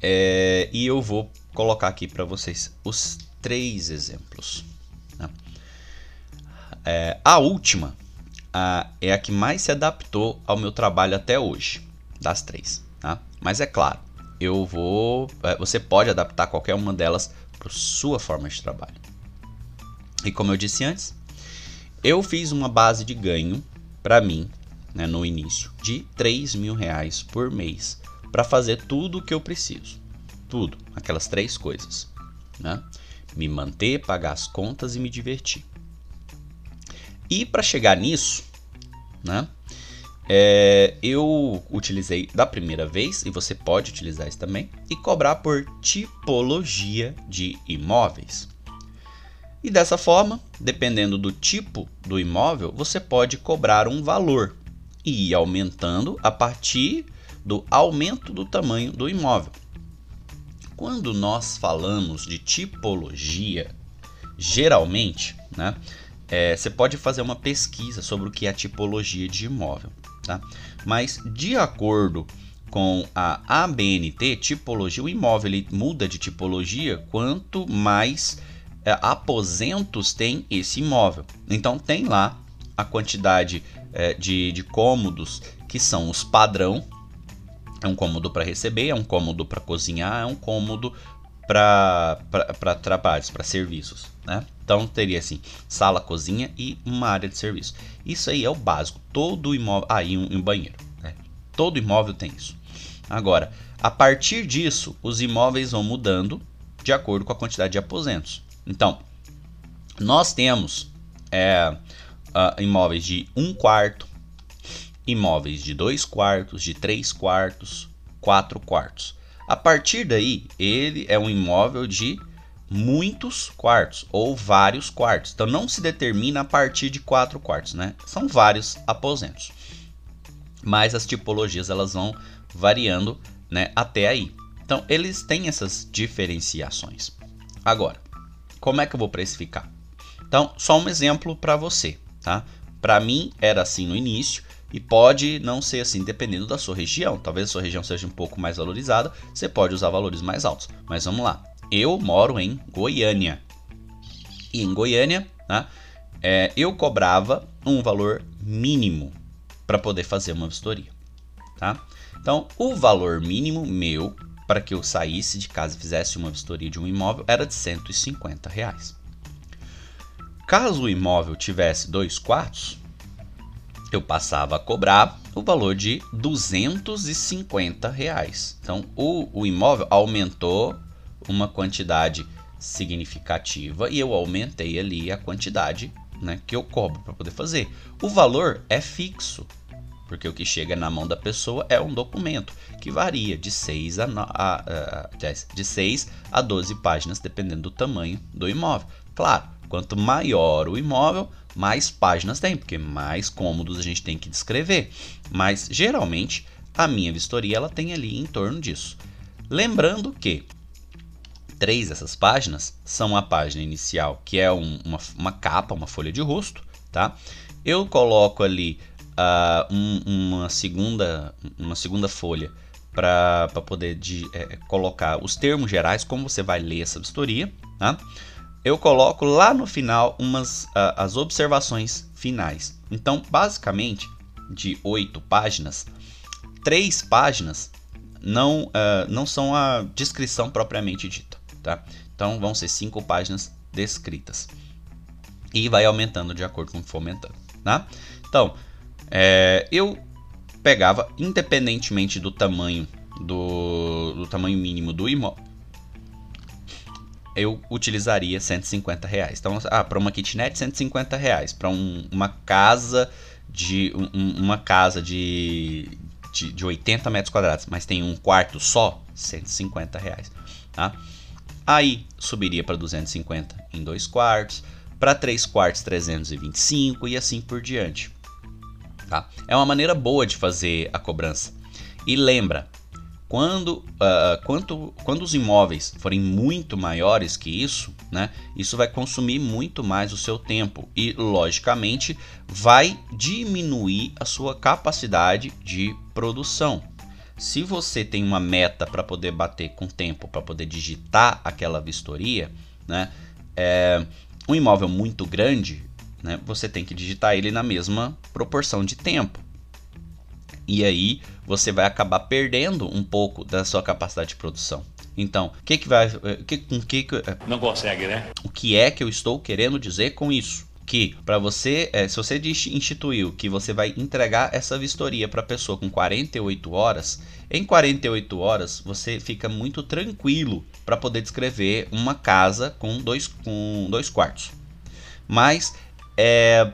[0.00, 4.64] É, e eu vou colocar aqui para vocês os três exemplos.
[5.16, 5.30] Tá?
[6.84, 7.96] É, a última
[8.52, 11.86] a, é a que mais se adaptou ao meu trabalho até hoje,
[12.20, 12.82] das três.
[13.00, 13.20] Tá?
[13.40, 13.98] Mas é claro,
[14.40, 15.30] eu vou.
[15.42, 18.94] É, você pode adaptar qualquer uma delas para sua forma de trabalho.
[20.24, 21.14] E como eu disse antes,
[22.02, 23.62] eu fiz uma base de ganho
[24.02, 24.50] para mim
[24.98, 28.00] né, no início, de 3 mil reais por mês
[28.32, 30.00] para fazer tudo o que eu preciso.
[30.48, 32.08] Tudo, aquelas três coisas.
[32.58, 32.82] Né?
[33.36, 35.64] Me manter, pagar as contas e me divertir.
[37.30, 38.42] E para chegar nisso,
[39.22, 39.46] né,
[40.28, 45.64] é, eu utilizei da primeira vez, e você pode utilizar isso também, e cobrar por
[45.80, 48.48] tipologia de imóveis.
[49.62, 54.56] E dessa forma, dependendo do tipo do imóvel, você pode cobrar um valor
[55.04, 57.06] e ir aumentando a partir
[57.44, 59.52] do aumento do tamanho do imóvel.
[60.76, 63.74] Quando nós falamos de tipologia,
[64.36, 65.74] geralmente, né,
[66.28, 69.90] é, você pode fazer uma pesquisa sobre o que é tipologia de imóvel,
[70.22, 70.40] tá?
[70.84, 72.26] Mas de acordo
[72.70, 78.40] com a ABNT, tipologia, o imóvel ele muda de tipologia quanto mais
[78.84, 81.24] é, aposentos tem esse imóvel.
[81.48, 82.38] Então tem lá
[82.76, 86.84] a quantidade é, de, de cômodos que são os padrão.
[87.82, 90.92] É um cômodo para receber, é um cômodo para cozinhar, é um cômodo
[91.46, 92.18] para
[92.82, 94.06] trabalhos, para serviços.
[94.26, 94.44] Né?
[94.64, 97.74] Então teria assim: sala, cozinha e uma área de serviço.
[98.04, 99.00] Isso aí é o básico.
[99.12, 99.86] Todo imóvel.
[99.88, 100.74] Ah, e um, um banheiro.
[101.02, 101.14] Né?
[101.52, 102.56] Todo imóvel tem isso.
[103.08, 106.42] Agora, a partir disso, os imóveis vão mudando
[106.82, 108.42] de acordo com a quantidade de aposentos.
[108.66, 108.98] Então,
[109.98, 110.90] nós temos
[111.30, 111.74] é,
[112.38, 114.06] uh, imóveis de um quarto,
[115.04, 117.88] imóveis de dois quartos, de três quartos,
[118.20, 119.16] quatro quartos.
[119.48, 122.20] A partir daí, ele é um imóvel de
[122.70, 125.32] muitos quartos ou vários quartos.
[125.32, 127.94] Então não se determina a partir de quatro quartos, né?
[128.06, 129.50] São vários aposentos.
[130.62, 132.14] Mas as tipologias elas vão
[132.54, 133.18] variando,
[133.50, 134.34] né, até aí.
[134.62, 137.10] Então eles têm essas diferenciações.
[137.64, 138.00] Agora,
[138.60, 139.70] como é que eu vou precificar?
[140.26, 142.44] Então, só um exemplo para você, tá?
[142.80, 147.18] Para mim era assim no início e pode não ser assim dependendo da sua região.
[147.18, 150.68] Talvez a sua região seja um pouco mais valorizada, você pode usar valores mais altos.
[150.86, 151.42] Mas vamos lá.
[151.70, 153.42] Eu moro em Goiânia.
[154.52, 155.68] E em Goiânia, tá?
[156.22, 159.12] É, eu cobrava um valor mínimo
[159.66, 160.90] para poder fazer uma vistoria,
[161.58, 161.78] tá?
[162.20, 166.70] Então, o valor mínimo meu para que eu saísse de casa e fizesse uma vistoria
[166.70, 168.97] de um imóvel era de 150 reais.
[170.48, 172.78] Caso o imóvel tivesse dois quartos,
[173.92, 178.58] eu passava a cobrar o valor de 250 reais.
[178.62, 180.74] Então o, o imóvel aumentou
[181.28, 182.26] uma quantidade
[182.58, 187.68] significativa e eu aumentei ali a quantidade né, que eu cobro para poder fazer.
[188.00, 189.46] O valor é fixo,
[190.08, 193.98] porque o que chega na mão da pessoa é um documento que varia de 6
[193.98, 198.88] a, a, a, de 6 a 12 páginas, dependendo do tamanho do imóvel.
[199.14, 204.28] Claro, quanto maior o imóvel, mais páginas tem, porque mais cômodos a gente tem que
[204.28, 204.90] descrever.
[205.30, 208.96] Mas geralmente a minha vistoria ela tem ali em torno disso.
[209.50, 210.44] Lembrando que
[211.58, 216.12] três dessas páginas são a página inicial, que é um, uma, uma capa, uma folha
[216.12, 217.16] de rosto, tá?
[217.64, 218.78] Eu coloco ali
[219.18, 222.50] uh, um, uma, segunda, uma segunda folha
[222.92, 227.52] para poder de, é, colocar os termos gerais, como você vai ler essa vistoria.
[227.78, 227.96] Tá?
[228.64, 232.78] Eu coloco lá no final umas uh, as observações finais.
[232.90, 234.08] Então, basicamente,
[234.50, 235.86] de oito páginas,
[236.64, 237.70] três páginas
[238.20, 241.38] não, uh, não são a descrição propriamente dita.
[241.62, 241.84] Tá?
[242.14, 244.48] Então, vão ser cinco páginas descritas.
[245.54, 247.34] E vai aumentando de acordo com o que for aumentando.
[247.64, 247.86] Tá?
[248.28, 248.54] Então,
[249.10, 249.98] é, eu
[250.62, 252.86] pegava, independentemente do tamanho
[253.20, 255.44] do, do tamanho mínimo do imóvel,
[257.38, 259.38] eu utilizaria 150 reais.
[259.38, 261.52] Então, ah, para uma kitnet, 150 reais.
[261.52, 263.10] Para um, uma casa
[263.48, 265.98] de um, uma casa de,
[266.32, 270.30] de, de 80 metros quadrados, mas tem um quarto só, 150 reais.
[270.72, 270.92] Tá?
[271.66, 274.62] Aí subiria para 250 em dois quartos,
[274.98, 278.10] para três quartos 325 e assim por diante.
[279.08, 279.28] Tá?
[279.46, 281.52] É uma maneira boa de fazer a cobrança.
[282.06, 282.68] E lembra,
[283.28, 289.38] quando, uh, quanto, quando os imóveis forem muito maiores que isso, né, isso vai consumir
[289.38, 296.82] muito mais o seu tempo e, logicamente, vai diminuir a sua capacidade de produção.
[297.36, 302.50] Se você tem uma meta para poder bater com tempo, para poder digitar aquela vistoria,
[302.86, 303.12] né,
[303.54, 304.06] é,
[304.48, 305.88] um imóvel muito grande
[306.22, 309.38] né, você tem que digitar ele na mesma proporção de tempo.
[310.68, 314.84] E aí você vai acabar perdendo um pouco da sua capacidade de produção.
[315.16, 318.30] Então, o que que vai, eh, que, com que, eh, não consegue, né?
[318.44, 320.68] O que é que eu estou querendo dizer com isso?
[320.86, 325.44] Que para você, é, se você instituiu que você vai entregar essa vistoria para a
[325.44, 332.14] pessoa com 48 horas, em 48 horas você fica muito tranquilo para poder descrever uma
[332.14, 334.52] casa com dois, com dois quartos.
[335.26, 335.74] Mas
[336.16, 336.70] é,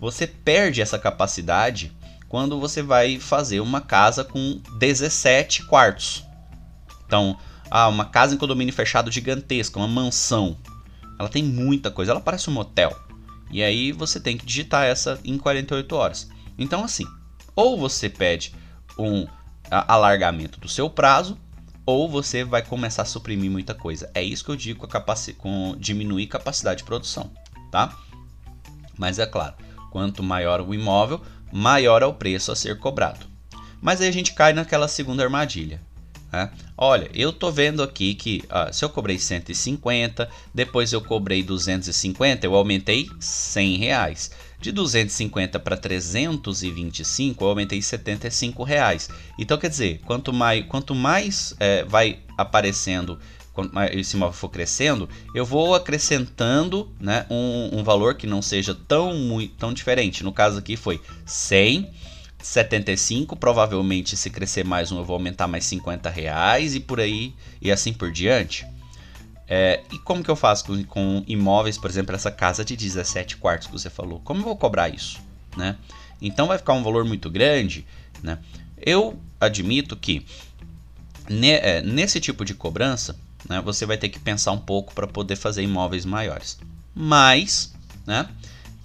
[0.00, 1.92] você perde essa capacidade
[2.34, 6.24] quando você vai fazer uma casa com 17 quartos.
[7.06, 7.38] Então,
[7.70, 10.58] ah, uma casa em condomínio fechado gigantesca, uma mansão.
[11.16, 12.92] Ela tem muita coisa, ela parece um motel.
[13.52, 16.28] E aí você tem que digitar essa em 48 horas.
[16.58, 17.06] Então, assim,
[17.54, 18.52] ou você pede
[18.98, 19.28] um
[19.70, 21.38] alargamento do seu prazo,
[21.86, 24.10] ou você vai começar a suprimir muita coisa.
[24.12, 24.88] É isso que eu digo com,
[25.38, 27.30] com diminuir capacidade de produção,
[27.70, 27.96] tá?
[28.98, 29.54] Mas é claro,
[29.92, 31.22] quanto maior o imóvel,
[31.56, 33.26] maior é o preço a ser cobrado.
[33.80, 35.80] Mas aí a gente cai naquela segunda armadilha.
[36.32, 36.50] Né?
[36.76, 42.44] Olha, eu tô vendo aqui que ah, se eu cobrei 150, depois eu cobrei 250,
[42.44, 44.32] eu aumentei 100 reais.
[44.60, 49.08] De 250 para 325, eu aumentei 75 reais.
[49.38, 53.16] Então quer dizer, quanto mais, quanto mais é, vai aparecendo
[53.54, 58.74] quando esse imóvel for crescendo, eu vou acrescentando né, um, um valor que não seja
[58.74, 60.24] tão, muito, tão diferente.
[60.24, 61.88] No caso aqui foi 100,
[62.42, 67.32] 75, provavelmente se crescer mais um eu vou aumentar mais 50 reais e por aí
[67.62, 68.66] e assim por diante.
[69.46, 73.36] É, e como que eu faço com, com, imóveis, por exemplo, essa casa de 17
[73.36, 74.20] quartos que você falou?
[74.24, 75.20] Como eu vou cobrar isso?
[75.56, 75.76] Né?
[76.20, 77.86] Então vai ficar um valor muito grande.
[78.20, 78.36] Né?
[78.76, 80.26] Eu admito que
[81.28, 83.16] ne, é, nesse tipo de cobrança
[83.48, 86.58] né, você vai ter que pensar um pouco para poder fazer imóveis maiores.
[86.94, 87.74] Mas,
[88.06, 88.28] né,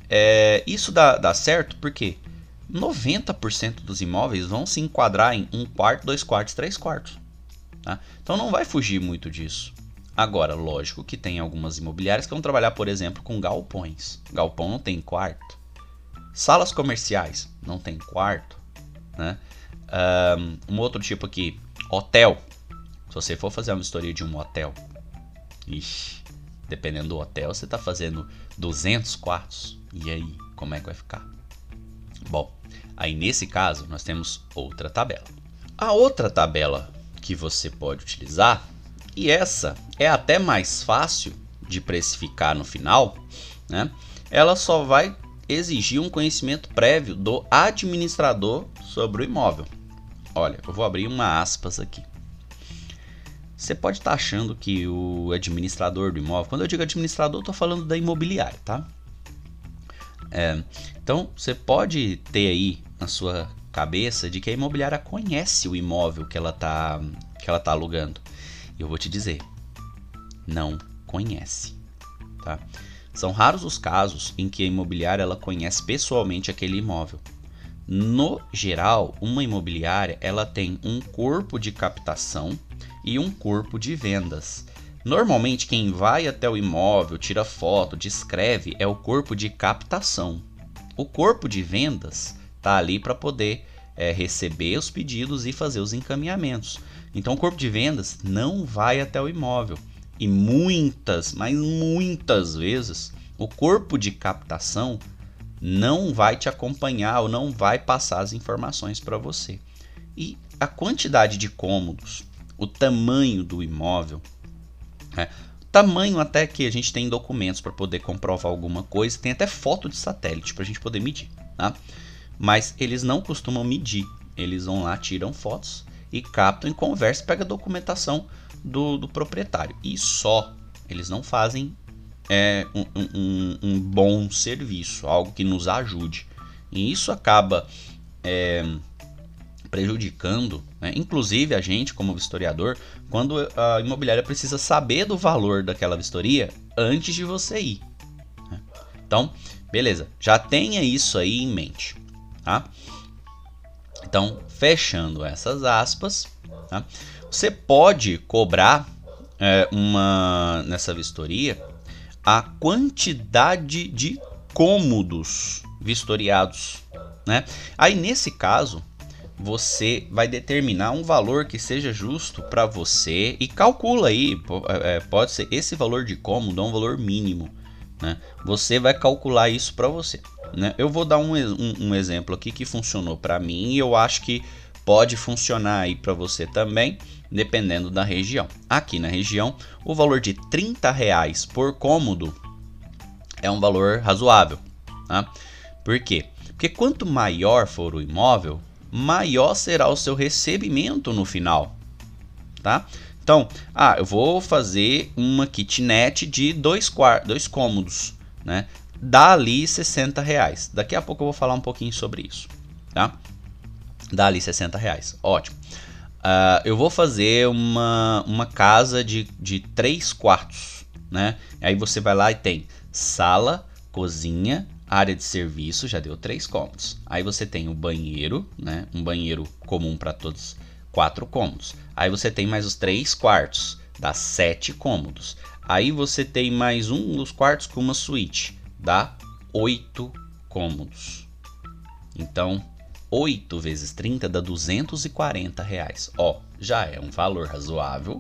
[0.10, 2.18] é, isso dá, dá certo porque
[2.72, 7.18] 90% dos imóveis vão se enquadrar em um quarto, dois quartos, três quartos.
[7.82, 8.00] Tá?
[8.22, 9.74] Então não vai fugir muito disso.
[10.16, 14.20] Agora, lógico que tem algumas imobiliárias que vão trabalhar, por exemplo, com galpões.
[14.34, 15.58] Galpão não tem quarto.
[16.34, 18.58] Salas comerciais não tem quarto.
[19.18, 19.38] Né?
[20.38, 22.38] Um, um outro tipo aqui, hotel.
[23.10, 24.74] Se você for fazer uma história de um hotel,
[25.68, 26.24] ixi,
[26.68, 29.80] dependendo do hotel, você está fazendo 200 quartos.
[29.92, 31.26] E aí, como é que vai ficar?
[32.30, 32.56] Bom,
[32.96, 35.26] aí nesse caso nós temos outra tabela.
[35.78, 38.68] A outra tabela que você pode utilizar
[39.16, 41.34] e essa é até mais fácil
[41.68, 43.18] de precificar no final,
[43.68, 43.90] né?
[44.30, 45.16] Ela só vai
[45.48, 49.66] exigir um conhecimento prévio do administrador sobre o imóvel.
[50.36, 52.04] Olha, eu vou abrir uma aspas aqui.
[53.60, 57.54] Você pode estar tá achando que o administrador do imóvel, quando eu digo administrador, estou
[57.54, 58.88] falando da imobiliária, tá?
[60.32, 60.64] É,
[60.96, 66.26] então, você pode ter aí na sua cabeça de que a imobiliária conhece o imóvel
[66.26, 67.02] que ela está
[67.38, 68.22] que ela tá alugando.
[68.80, 69.40] Eu vou te dizer,
[70.48, 71.76] não conhece,
[72.42, 72.60] tá?
[73.14, 77.20] São raros os casos em que a imobiliária ela conhece pessoalmente aquele imóvel.
[77.86, 82.58] No geral, uma imobiliária ela tem um corpo de captação
[83.04, 84.66] e um corpo de vendas.
[85.06, 90.42] Normalmente quem vai até o imóvel, tira foto, descreve é o corpo de captação.
[90.96, 95.94] O corpo de vendas está ali para poder é, receber os pedidos e fazer os
[95.94, 96.80] encaminhamentos.
[97.16, 99.78] Então o corpo de vendas não vai até o imóvel.
[100.20, 105.00] E muitas, mas muitas vezes, o corpo de captação
[105.62, 109.60] não vai te acompanhar ou não vai passar as informações para você.
[110.16, 112.24] E a quantidade de cômodos,
[112.60, 114.22] o tamanho do imóvel,
[115.16, 115.30] né?
[115.72, 119.88] tamanho até que a gente tem documentos para poder comprovar alguma coisa, tem até foto
[119.88, 121.74] de satélite para a gente poder medir, tá?
[122.38, 124.06] Mas eles não costumam medir,
[124.36, 128.28] eles vão lá, tiram fotos e captam em conversa, pega a documentação
[128.64, 129.76] do, do proprietário.
[129.84, 130.54] E só
[130.90, 131.76] eles não fazem
[132.30, 136.28] é, um, um, um, bom serviço, algo que nos ajude.
[136.72, 137.68] E isso acaba
[138.24, 138.66] é,
[139.70, 140.92] prejudicando, né?
[140.96, 142.78] inclusive a gente, como vistoriador,
[143.10, 147.82] quando a imobiliária precisa saber do valor daquela vistoria antes de você ir.
[148.50, 148.60] Né?
[149.06, 149.32] Então,
[149.72, 151.96] beleza, já tenha isso aí em mente.
[152.44, 152.66] Tá?
[154.04, 156.28] Então, fechando essas aspas,
[156.68, 156.84] tá?
[157.30, 158.88] você pode cobrar
[159.40, 161.64] é, uma nessa vistoria
[162.26, 164.20] a quantidade de
[164.54, 166.84] cômodos vistoriados,
[167.26, 167.46] né?
[167.78, 168.84] Aí nesse caso
[169.40, 174.40] você vai determinar um valor que seja justo para você e calcula aí,
[174.84, 177.50] é, pode ser esse valor de cômodo é um valor mínimo,
[178.02, 178.18] né?
[178.44, 180.20] Você vai calcular isso para você.
[180.54, 180.74] Né?
[180.78, 184.24] Eu vou dar um, um, um exemplo aqui que funcionou para mim e eu acho
[184.24, 184.44] que
[184.84, 186.98] pode funcionar aí para você também,
[187.32, 188.48] dependendo da região.
[188.70, 192.36] Aqui na região, o valor de 30 reais por cômodo
[193.42, 194.60] é um valor razoável.
[195.08, 195.32] Tá?
[195.86, 196.26] Por quê?
[196.48, 198.60] Porque quanto maior for o imóvel,
[198.92, 201.76] maior será o seu recebimento no final.
[202.62, 202.86] Tá?
[203.24, 206.92] Então, ah, eu vou fazer uma kitnet de dois,
[207.26, 208.66] dois cômodos, né?
[209.02, 210.70] dá ali 60 reais.
[210.74, 212.48] Daqui a pouco eu vou falar um pouquinho sobre isso,
[212.94, 213.14] tá?
[214.12, 215.58] Dá ali 60 reais, ótimo.
[216.20, 221.38] Uh, eu vou fazer uma, uma casa de, de 3 quartos, né?
[221.62, 226.98] Aí você vai lá e tem sala, cozinha, área de serviço, já deu 3 cômodos.
[227.06, 228.88] Aí você tem o banheiro, né?
[228.94, 230.56] Um banheiro comum para todos,
[230.92, 231.76] 4 cômodos.
[231.96, 235.38] Aí você tem mais os 3 quartos, dá 7 cômodos.
[235.62, 239.14] Aí você tem mais um dos quartos com uma suíte dá
[239.52, 240.12] 8
[240.48, 241.28] cômodos.
[242.16, 242.64] Então,
[243.12, 246.10] 8 vezes 30 dá 240 reais.
[246.18, 248.18] Ó, já é um valor razoável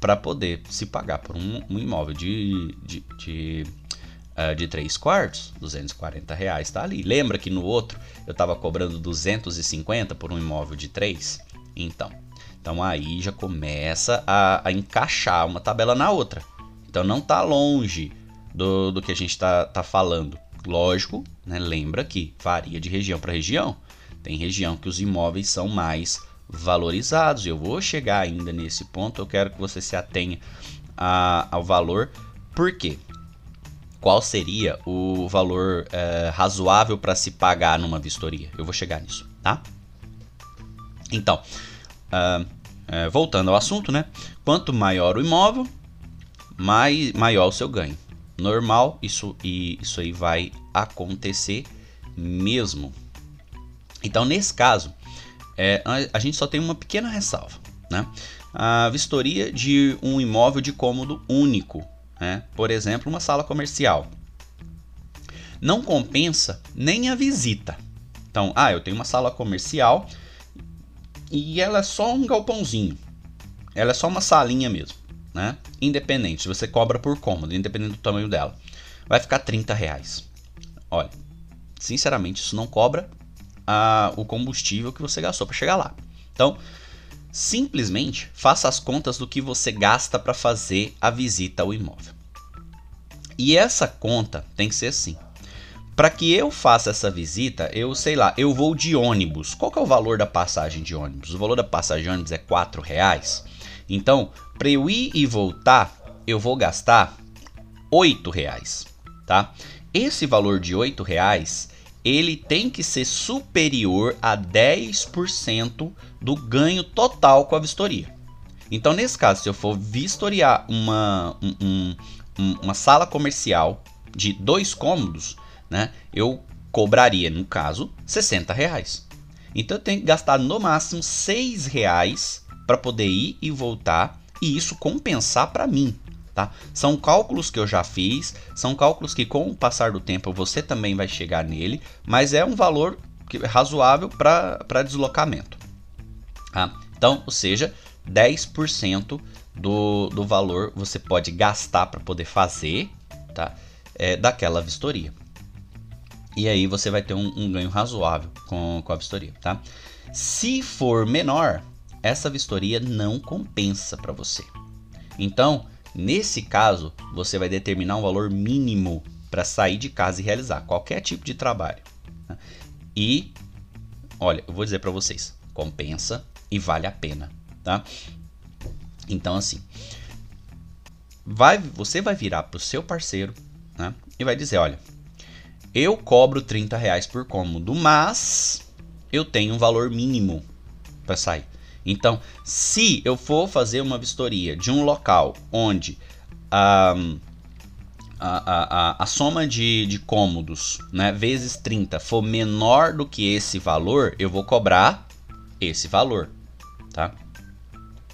[0.00, 3.66] para poder se pagar por um, um imóvel de, de, de,
[4.36, 5.52] uh, de 3 quartos.
[5.60, 7.02] 240 reais está ali.
[7.02, 11.40] Lembra que no outro eu estava cobrando 250 por um imóvel de 3?
[11.76, 12.10] Então,
[12.60, 16.42] então aí já começa a, a encaixar uma tabela na outra.
[16.88, 18.12] Então não está longe
[18.54, 20.38] do, do que a gente está tá falando.
[20.66, 23.76] Lógico, né, lembra que varia de região para região.
[24.22, 27.46] Tem região que os imóveis são mais valorizados.
[27.46, 29.20] Eu vou chegar ainda nesse ponto.
[29.20, 30.38] Eu quero que você se atenha
[30.96, 32.10] a, ao valor.
[32.54, 32.98] Por quê?
[34.04, 38.50] Qual seria o valor é, razoável para se pagar numa vistoria?
[38.58, 39.62] Eu vou chegar nisso, tá?
[41.10, 41.40] Então,
[42.12, 44.04] uh, voltando ao assunto, né?
[44.44, 45.66] Quanto maior o imóvel,
[46.54, 47.96] mai, maior o seu ganho.
[48.36, 51.64] Normal, isso, e, isso aí vai acontecer
[52.14, 52.92] mesmo.
[54.02, 54.92] Então, nesse caso,
[55.56, 57.58] é, a, a gente só tem uma pequena ressalva.
[57.90, 58.06] Né?
[58.52, 61.82] A vistoria de um imóvel de cômodo único,
[62.20, 62.44] né?
[62.54, 64.08] por exemplo, uma sala comercial,
[65.60, 67.76] não compensa nem a visita.
[68.30, 70.06] Então, ah, eu tenho uma sala comercial
[71.30, 72.98] e ela é só um galpãozinho.
[73.74, 74.96] Ela é só uma salinha mesmo,
[75.32, 75.56] né?
[75.80, 78.56] Independente, você cobra por cômodo, independente do tamanho dela.
[79.06, 80.24] Vai ficar 30 reais.
[80.90, 81.10] Olha,
[81.78, 83.08] sinceramente, isso não cobra
[83.66, 85.94] a, o combustível que você gastou para chegar lá.
[86.32, 86.56] Então,
[87.34, 92.14] simplesmente faça as contas do que você gasta para fazer a visita ao imóvel.
[93.36, 95.16] E essa conta tem que ser assim.
[95.96, 99.52] Para que eu faça essa visita, eu sei lá, eu vou de ônibus.
[99.52, 101.34] Qual é o valor da passagem de ônibus?
[101.34, 103.44] O valor da passagem de ônibus é 4 reais.
[103.88, 105.92] Então, para eu ir e voltar,
[106.28, 107.16] eu vou gastar
[107.90, 108.86] 8 reais,
[109.26, 109.52] tá?
[109.92, 111.68] Esse valor de 8 reais,
[112.04, 118.14] ele tem que ser superior a 10% do ganho total com a vistoria.
[118.70, 121.94] Então, nesse caso, se eu for vistoriar uma, um,
[122.38, 123.82] um, uma sala comercial
[124.14, 125.36] de dois cômodos,
[125.70, 129.06] né, eu cobraria, no caso, 60 reais.
[129.54, 134.56] Então eu tenho que gastar no máximo 6 reais para poder ir e voltar e
[134.56, 135.96] isso compensar para mim.
[136.34, 136.50] Tá?
[136.72, 140.60] São cálculos que eu já fiz, são cálculos que com o passar do tempo você
[140.60, 142.98] também vai chegar nele, mas é um valor
[143.44, 145.56] razoável para deslocamento.
[146.52, 146.74] Tá?
[146.96, 147.72] Então, ou seja,
[148.10, 149.20] 10%
[149.54, 152.90] do, do valor você pode gastar para poder fazer
[153.34, 153.54] tá?
[153.94, 155.12] É, daquela vistoria.
[156.36, 159.60] E aí você vai ter um, um ganho razoável com, com a vistoria, tá?
[160.12, 161.62] Se for menor,
[162.02, 164.44] essa vistoria não compensa para você.
[165.18, 170.62] Então, nesse caso, você vai determinar um valor mínimo para sair de casa e realizar
[170.62, 171.82] qualquer tipo de trabalho.
[172.28, 172.38] Né?
[172.96, 173.32] E,
[174.18, 177.30] olha, eu vou dizer para vocês, compensa e vale a pena,
[177.62, 177.82] tá?
[179.08, 179.60] Então, assim,
[181.24, 183.34] vai, você vai virar para o seu parceiro
[183.76, 184.78] né, e vai dizer, olha,
[185.74, 188.66] eu cobro 30 reais por cômodo, mas
[189.12, 190.44] eu tenho um valor mínimo
[191.04, 191.44] para sair.
[191.84, 195.98] Então, se eu for fazer uma vistoria de um local onde
[196.50, 196.94] a,
[198.18, 203.58] a, a, a soma de, de cômodos né, vezes 30 for menor do que esse
[203.58, 205.06] valor, eu vou cobrar
[205.60, 206.30] esse valor.
[206.92, 207.12] Tá?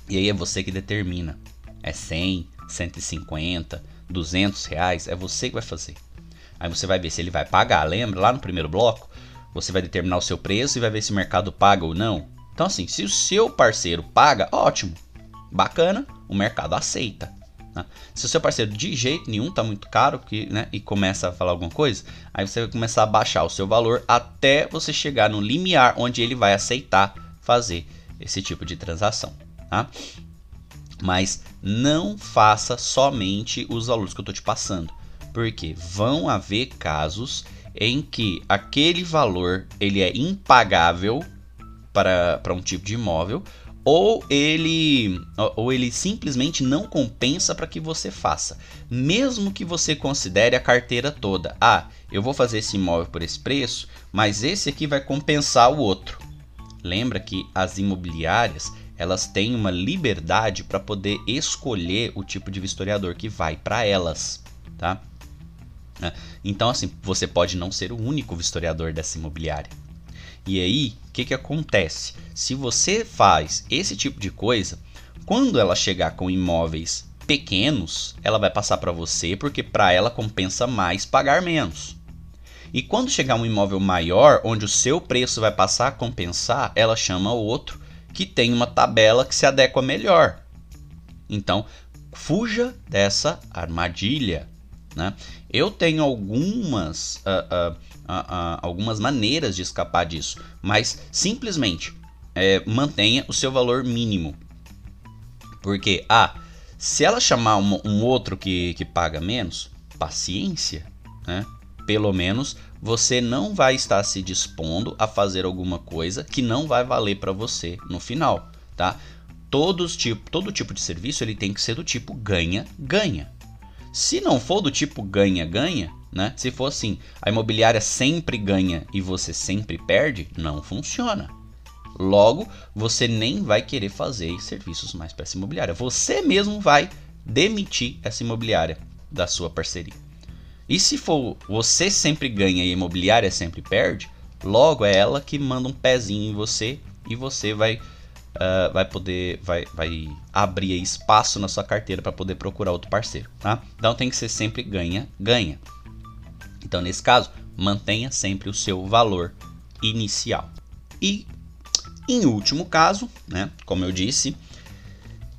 [0.08, 1.38] E aí é você que determina.
[1.82, 5.94] É 100, 150, 200 reais, é você que vai fazer.
[6.58, 7.84] Aí você vai ver se ele vai pagar.
[7.84, 9.08] Lembra lá no primeiro bloco?
[9.54, 12.28] Você vai determinar o seu preço e vai ver se o mercado paga ou não.
[12.60, 14.92] Então, assim, se o seu parceiro paga, ótimo,
[15.50, 17.32] bacana, o mercado aceita.
[17.74, 17.86] Né?
[18.14, 21.32] Se o seu parceiro de jeito nenhum tá muito caro que, né, e começa a
[21.32, 22.04] falar alguma coisa,
[22.34, 26.20] aí você vai começar a baixar o seu valor até você chegar no limiar onde
[26.20, 27.88] ele vai aceitar fazer
[28.20, 29.32] esse tipo de transação.
[29.70, 29.88] Tá?
[31.02, 34.92] Mas não faça somente os valores que eu estou te passando
[35.32, 37.42] porque vão haver casos
[37.74, 41.24] em que aquele valor ele é impagável
[41.92, 43.42] para, um tipo de imóvel
[43.84, 45.20] ou ele
[45.56, 48.58] ou ele simplesmente não compensa para que você faça,
[48.90, 51.56] mesmo que você considere a carteira toda.
[51.60, 55.78] Ah, eu vou fazer esse imóvel por esse preço, mas esse aqui vai compensar o
[55.78, 56.18] outro.
[56.82, 58.70] Lembra que as imobiliárias
[59.00, 64.42] elas têm uma liberdade para poder escolher o tipo de vistoriador que vai para elas,
[64.76, 65.00] tá?
[65.98, 66.12] Né?
[66.44, 69.70] Então, assim, você pode não ser o único vistoriador dessa imobiliária.
[70.52, 72.14] E aí, o que, que acontece?
[72.34, 74.80] Se você faz esse tipo de coisa,
[75.24, 80.66] quando ela chegar com imóveis pequenos, ela vai passar para você porque para ela compensa
[80.66, 81.94] mais pagar menos.
[82.74, 86.96] E quando chegar um imóvel maior, onde o seu preço vai passar a compensar, ela
[86.96, 87.80] chama outro
[88.12, 90.40] que tem uma tabela que se adequa melhor.
[91.28, 91.64] Então,
[92.12, 94.48] fuja dessa armadilha.
[94.94, 95.14] Né?
[95.48, 101.94] Eu tenho algumas, uh, uh, uh, algumas maneiras de escapar disso, mas simplesmente
[102.34, 104.34] é, mantenha o seu valor mínimo.
[105.62, 106.34] Porque, ah,
[106.78, 110.86] se ela chamar um, um outro que, que paga menos, paciência,
[111.26, 111.44] né?
[111.86, 116.82] Pelo menos você não vai estar se dispondo a fazer alguma coisa que não vai
[116.82, 118.96] valer para você no final, tá?
[119.50, 123.30] Todos tipo, todo tipo de serviço ele tem que ser do tipo ganha-ganha.
[123.92, 126.32] Se não for do tipo ganha-ganha, né?
[126.36, 131.28] Se for assim, a imobiliária sempre ganha e você sempre perde, não funciona.
[131.98, 135.74] Logo, você nem vai querer fazer serviços mais para essa imobiliária.
[135.74, 136.88] Você mesmo vai
[137.24, 138.78] demitir essa imobiliária
[139.10, 139.94] da sua parceria.
[140.68, 144.08] E se for você sempre ganha e a imobiliária sempre perde,
[144.42, 146.78] logo é ela que manda um pezinho em você
[147.08, 147.80] e você vai
[148.40, 153.28] uh, vai poder vai, vai abrir espaço na sua carteira para poder procurar outro parceiro,
[153.38, 153.62] tá?
[153.78, 155.60] Então tem que ser sempre ganha ganha.
[156.64, 159.34] Então nesse caso mantenha sempre o seu valor
[159.82, 160.50] inicial.
[161.00, 161.26] E
[162.08, 164.36] em último caso, né, como eu disse,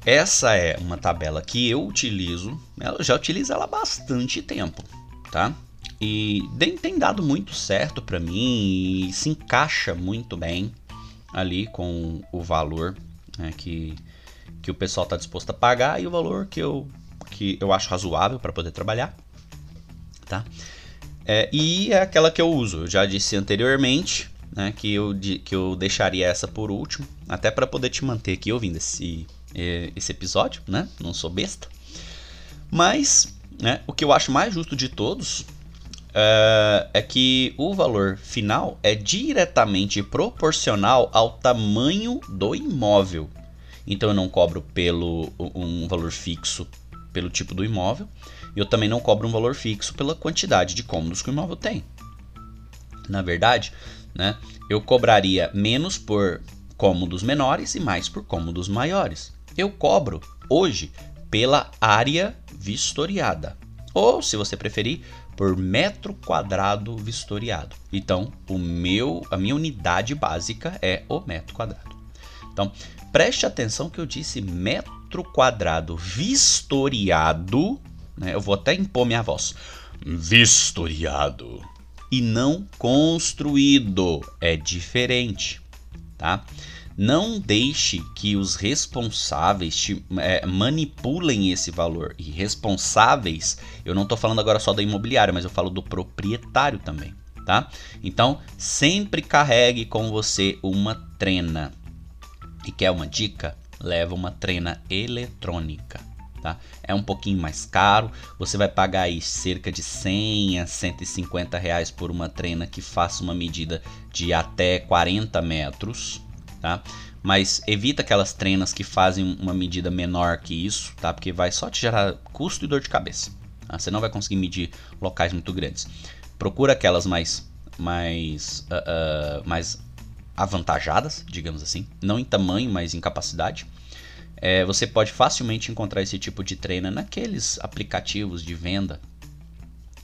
[0.06, 2.58] essa é uma tabela que eu utilizo,
[2.98, 4.84] eu já utilizo ela há bastante tempo,
[5.32, 5.54] tá?
[6.00, 6.42] E
[6.82, 10.74] tem dado muito certo para mim e se encaixa muito bem
[11.34, 12.96] ali com o valor
[13.38, 13.96] né, que,
[14.62, 16.88] que o pessoal está disposto a pagar e o valor que eu,
[17.30, 19.16] que eu acho razoável para poder trabalhar,
[20.28, 20.44] tá?
[21.26, 25.16] É, e é aquela que eu uso, eu já disse anteriormente, né, que, eu,
[25.46, 29.26] que eu deixaria essa por último, até para poder te manter aqui ouvindo esse,
[29.96, 30.88] esse episódio, né?
[31.00, 31.68] Não sou besta.
[32.70, 35.46] Mas né, o que eu acho mais justo de todos
[36.12, 43.30] uh, é que o valor final é diretamente proporcional ao tamanho do imóvel.
[43.86, 46.68] Então eu não cobro pelo um valor fixo
[47.12, 48.08] pelo tipo do imóvel.
[48.56, 51.56] E eu também não cobro um valor fixo pela quantidade de cômodos que o imóvel
[51.56, 51.84] tem.
[53.10, 53.74] Na verdade,
[54.14, 54.38] né,
[54.70, 56.42] eu cobraria menos por
[56.78, 59.34] cômodos menores e mais por cômodos maiores.
[59.58, 60.92] Eu cobro hoje
[61.30, 63.58] pela área vistoriada,
[63.94, 65.02] ou se você preferir,
[65.36, 67.76] por metro quadrado vistoriado.
[67.92, 71.96] Então, o meu, a minha unidade básica é o metro quadrado.
[72.52, 72.72] Então,
[73.12, 77.80] preste atenção que eu disse metro quadrado vistoriado,
[78.18, 78.34] né?
[78.34, 79.56] Eu vou até impor minha voz.
[80.06, 81.62] Vistoriado
[82.12, 84.22] e não construído.
[84.40, 85.62] É diferente,
[86.18, 86.44] tá?
[86.98, 92.14] Não deixe que os responsáveis te, é, manipulem esse valor.
[92.18, 96.80] E responsáveis, eu não estou falando agora só da imobiliária, mas eu falo do proprietário
[96.80, 97.14] também,
[97.46, 97.70] tá?
[98.04, 101.72] Então, sempre carregue com você uma trena.
[102.66, 103.58] E quer uma dica?
[103.80, 106.12] Leva uma trena eletrônica
[106.42, 106.58] tá?
[106.84, 111.92] É um pouquinho mais caro, você vai pagar aí cerca de 100 a 150 reais
[111.92, 113.82] por uma trena que faça uma medida
[114.12, 116.22] de até 40 metros,
[116.62, 116.82] tá?
[117.24, 121.14] Mas evita aquelas trenas que fazem uma medida menor que isso, tá?
[121.14, 123.32] Porque vai só te gerar custo e dor de cabeça.
[123.68, 123.78] Tá?
[123.78, 125.88] Você não vai conseguir medir locais muito grandes.
[126.38, 127.48] Procura aquelas mais,
[127.78, 129.80] mais, uh, uh, mais
[130.36, 133.66] avantajadas, digamos assim, não em tamanho, mas em capacidade.
[134.38, 139.00] É, você pode facilmente encontrar esse tipo de treino naqueles aplicativos de venda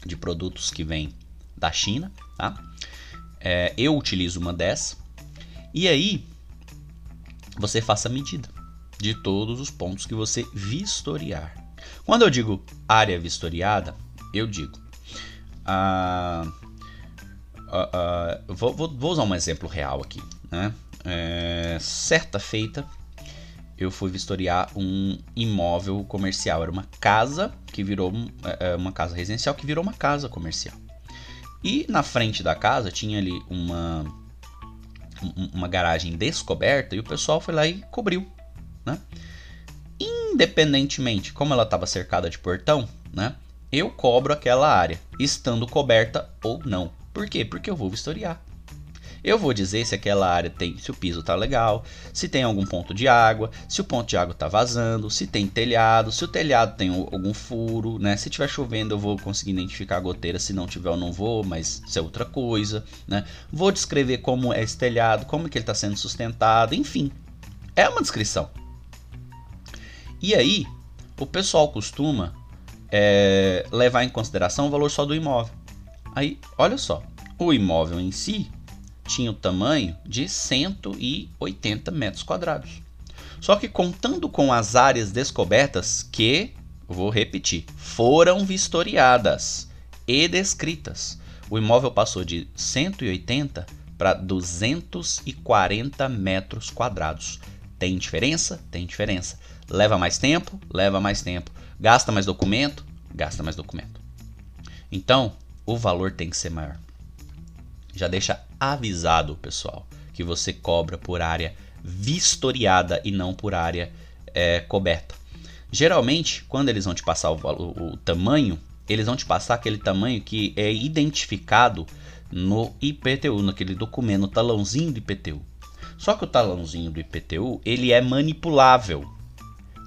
[0.05, 1.11] de produtos que vêm
[1.55, 2.11] da China.
[2.37, 2.55] Tá?
[3.39, 4.95] É, eu utilizo uma dessa.
[5.73, 6.23] E aí
[7.57, 8.49] você faça a medida
[8.99, 11.55] de todos os pontos que você vistoriar.
[12.05, 13.95] Quando eu digo área vistoriada,
[14.33, 14.79] eu digo.
[15.65, 16.45] Ah,
[17.69, 20.21] ah, ah, vou, vou, usar um exemplo real aqui.
[20.49, 20.73] Né?
[21.03, 22.85] É, certa feita,
[23.77, 26.63] eu fui vistoriar um imóvel comercial.
[26.63, 28.11] Era uma casa que virou
[28.43, 30.75] é, é, uma casa residencial que virou uma casa comercial.
[31.63, 34.05] E na frente da casa tinha ali uma
[35.53, 38.29] uma garagem descoberta e o pessoal foi lá e cobriu,
[38.85, 38.99] né?
[39.99, 43.35] Independentemente como ela estava cercada de portão, né?
[43.71, 46.91] Eu cobro aquela área, estando coberta ou não.
[47.13, 47.43] Por quê?
[47.43, 48.41] Porque eu vou vistoriar.
[49.27, 52.65] Eu vou dizer se aquela área tem, se o piso tá legal, se tem algum
[52.65, 56.29] ponto de água, se o ponto de água tá vazando, se tem telhado, se o
[56.29, 58.15] telhado tem algum furo, né?
[58.15, 61.43] Se tiver chovendo eu vou conseguir identificar a goteira, se não tiver eu não vou,
[61.43, 63.25] mas isso é outra coisa, né?
[63.51, 67.11] Vou descrever como é esse telhado, como que ele está sendo sustentado, enfim.
[67.75, 68.49] É uma descrição.
[70.21, 70.65] E aí,
[71.19, 72.33] o pessoal costuma
[72.89, 75.53] é, levar em consideração o valor só do imóvel.
[76.15, 77.03] Aí, olha só,
[77.37, 78.49] o imóvel em si
[79.07, 82.81] tinha o tamanho de 180 metros quadrados.
[83.39, 86.53] Só que contando com as áreas descobertas que,
[86.87, 89.69] vou repetir, foram vistoriadas
[90.07, 91.17] e descritas,
[91.49, 93.65] o imóvel passou de 180
[93.97, 97.39] para 240 metros quadrados.
[97.79, 98.59] Tem diferença?
[98.69, 99.39] Tem diferença.
[99.69, 100.59] Leva mais tempo?
[100.71, 101.51] Leva mais tempo.
[101.79, 102.85] Gasta mais documento?
[103.13, 104.01] Gasta mais documento.
[104.91, 105.33] Então,
[105.65, 106.77] o valor tem que ser maior
[107.97, 113.91] já deixa avisado, pessoal, que você cobra por área vistoriada e não por área
[114.33, 115.15] é, coberta.
[115.71, 119.77] Geralmente, quando eles vão te passar o, o, o tamanho, eles vão te passar aquele
[119.77, 121.85] tamanho que é identificado
[122.31, 125.41] no IPTU, naquele documento, no talãozinho do IPTU.
[125.97, 129.09] Só que o talãozinho do IPTU, ele é manipulável.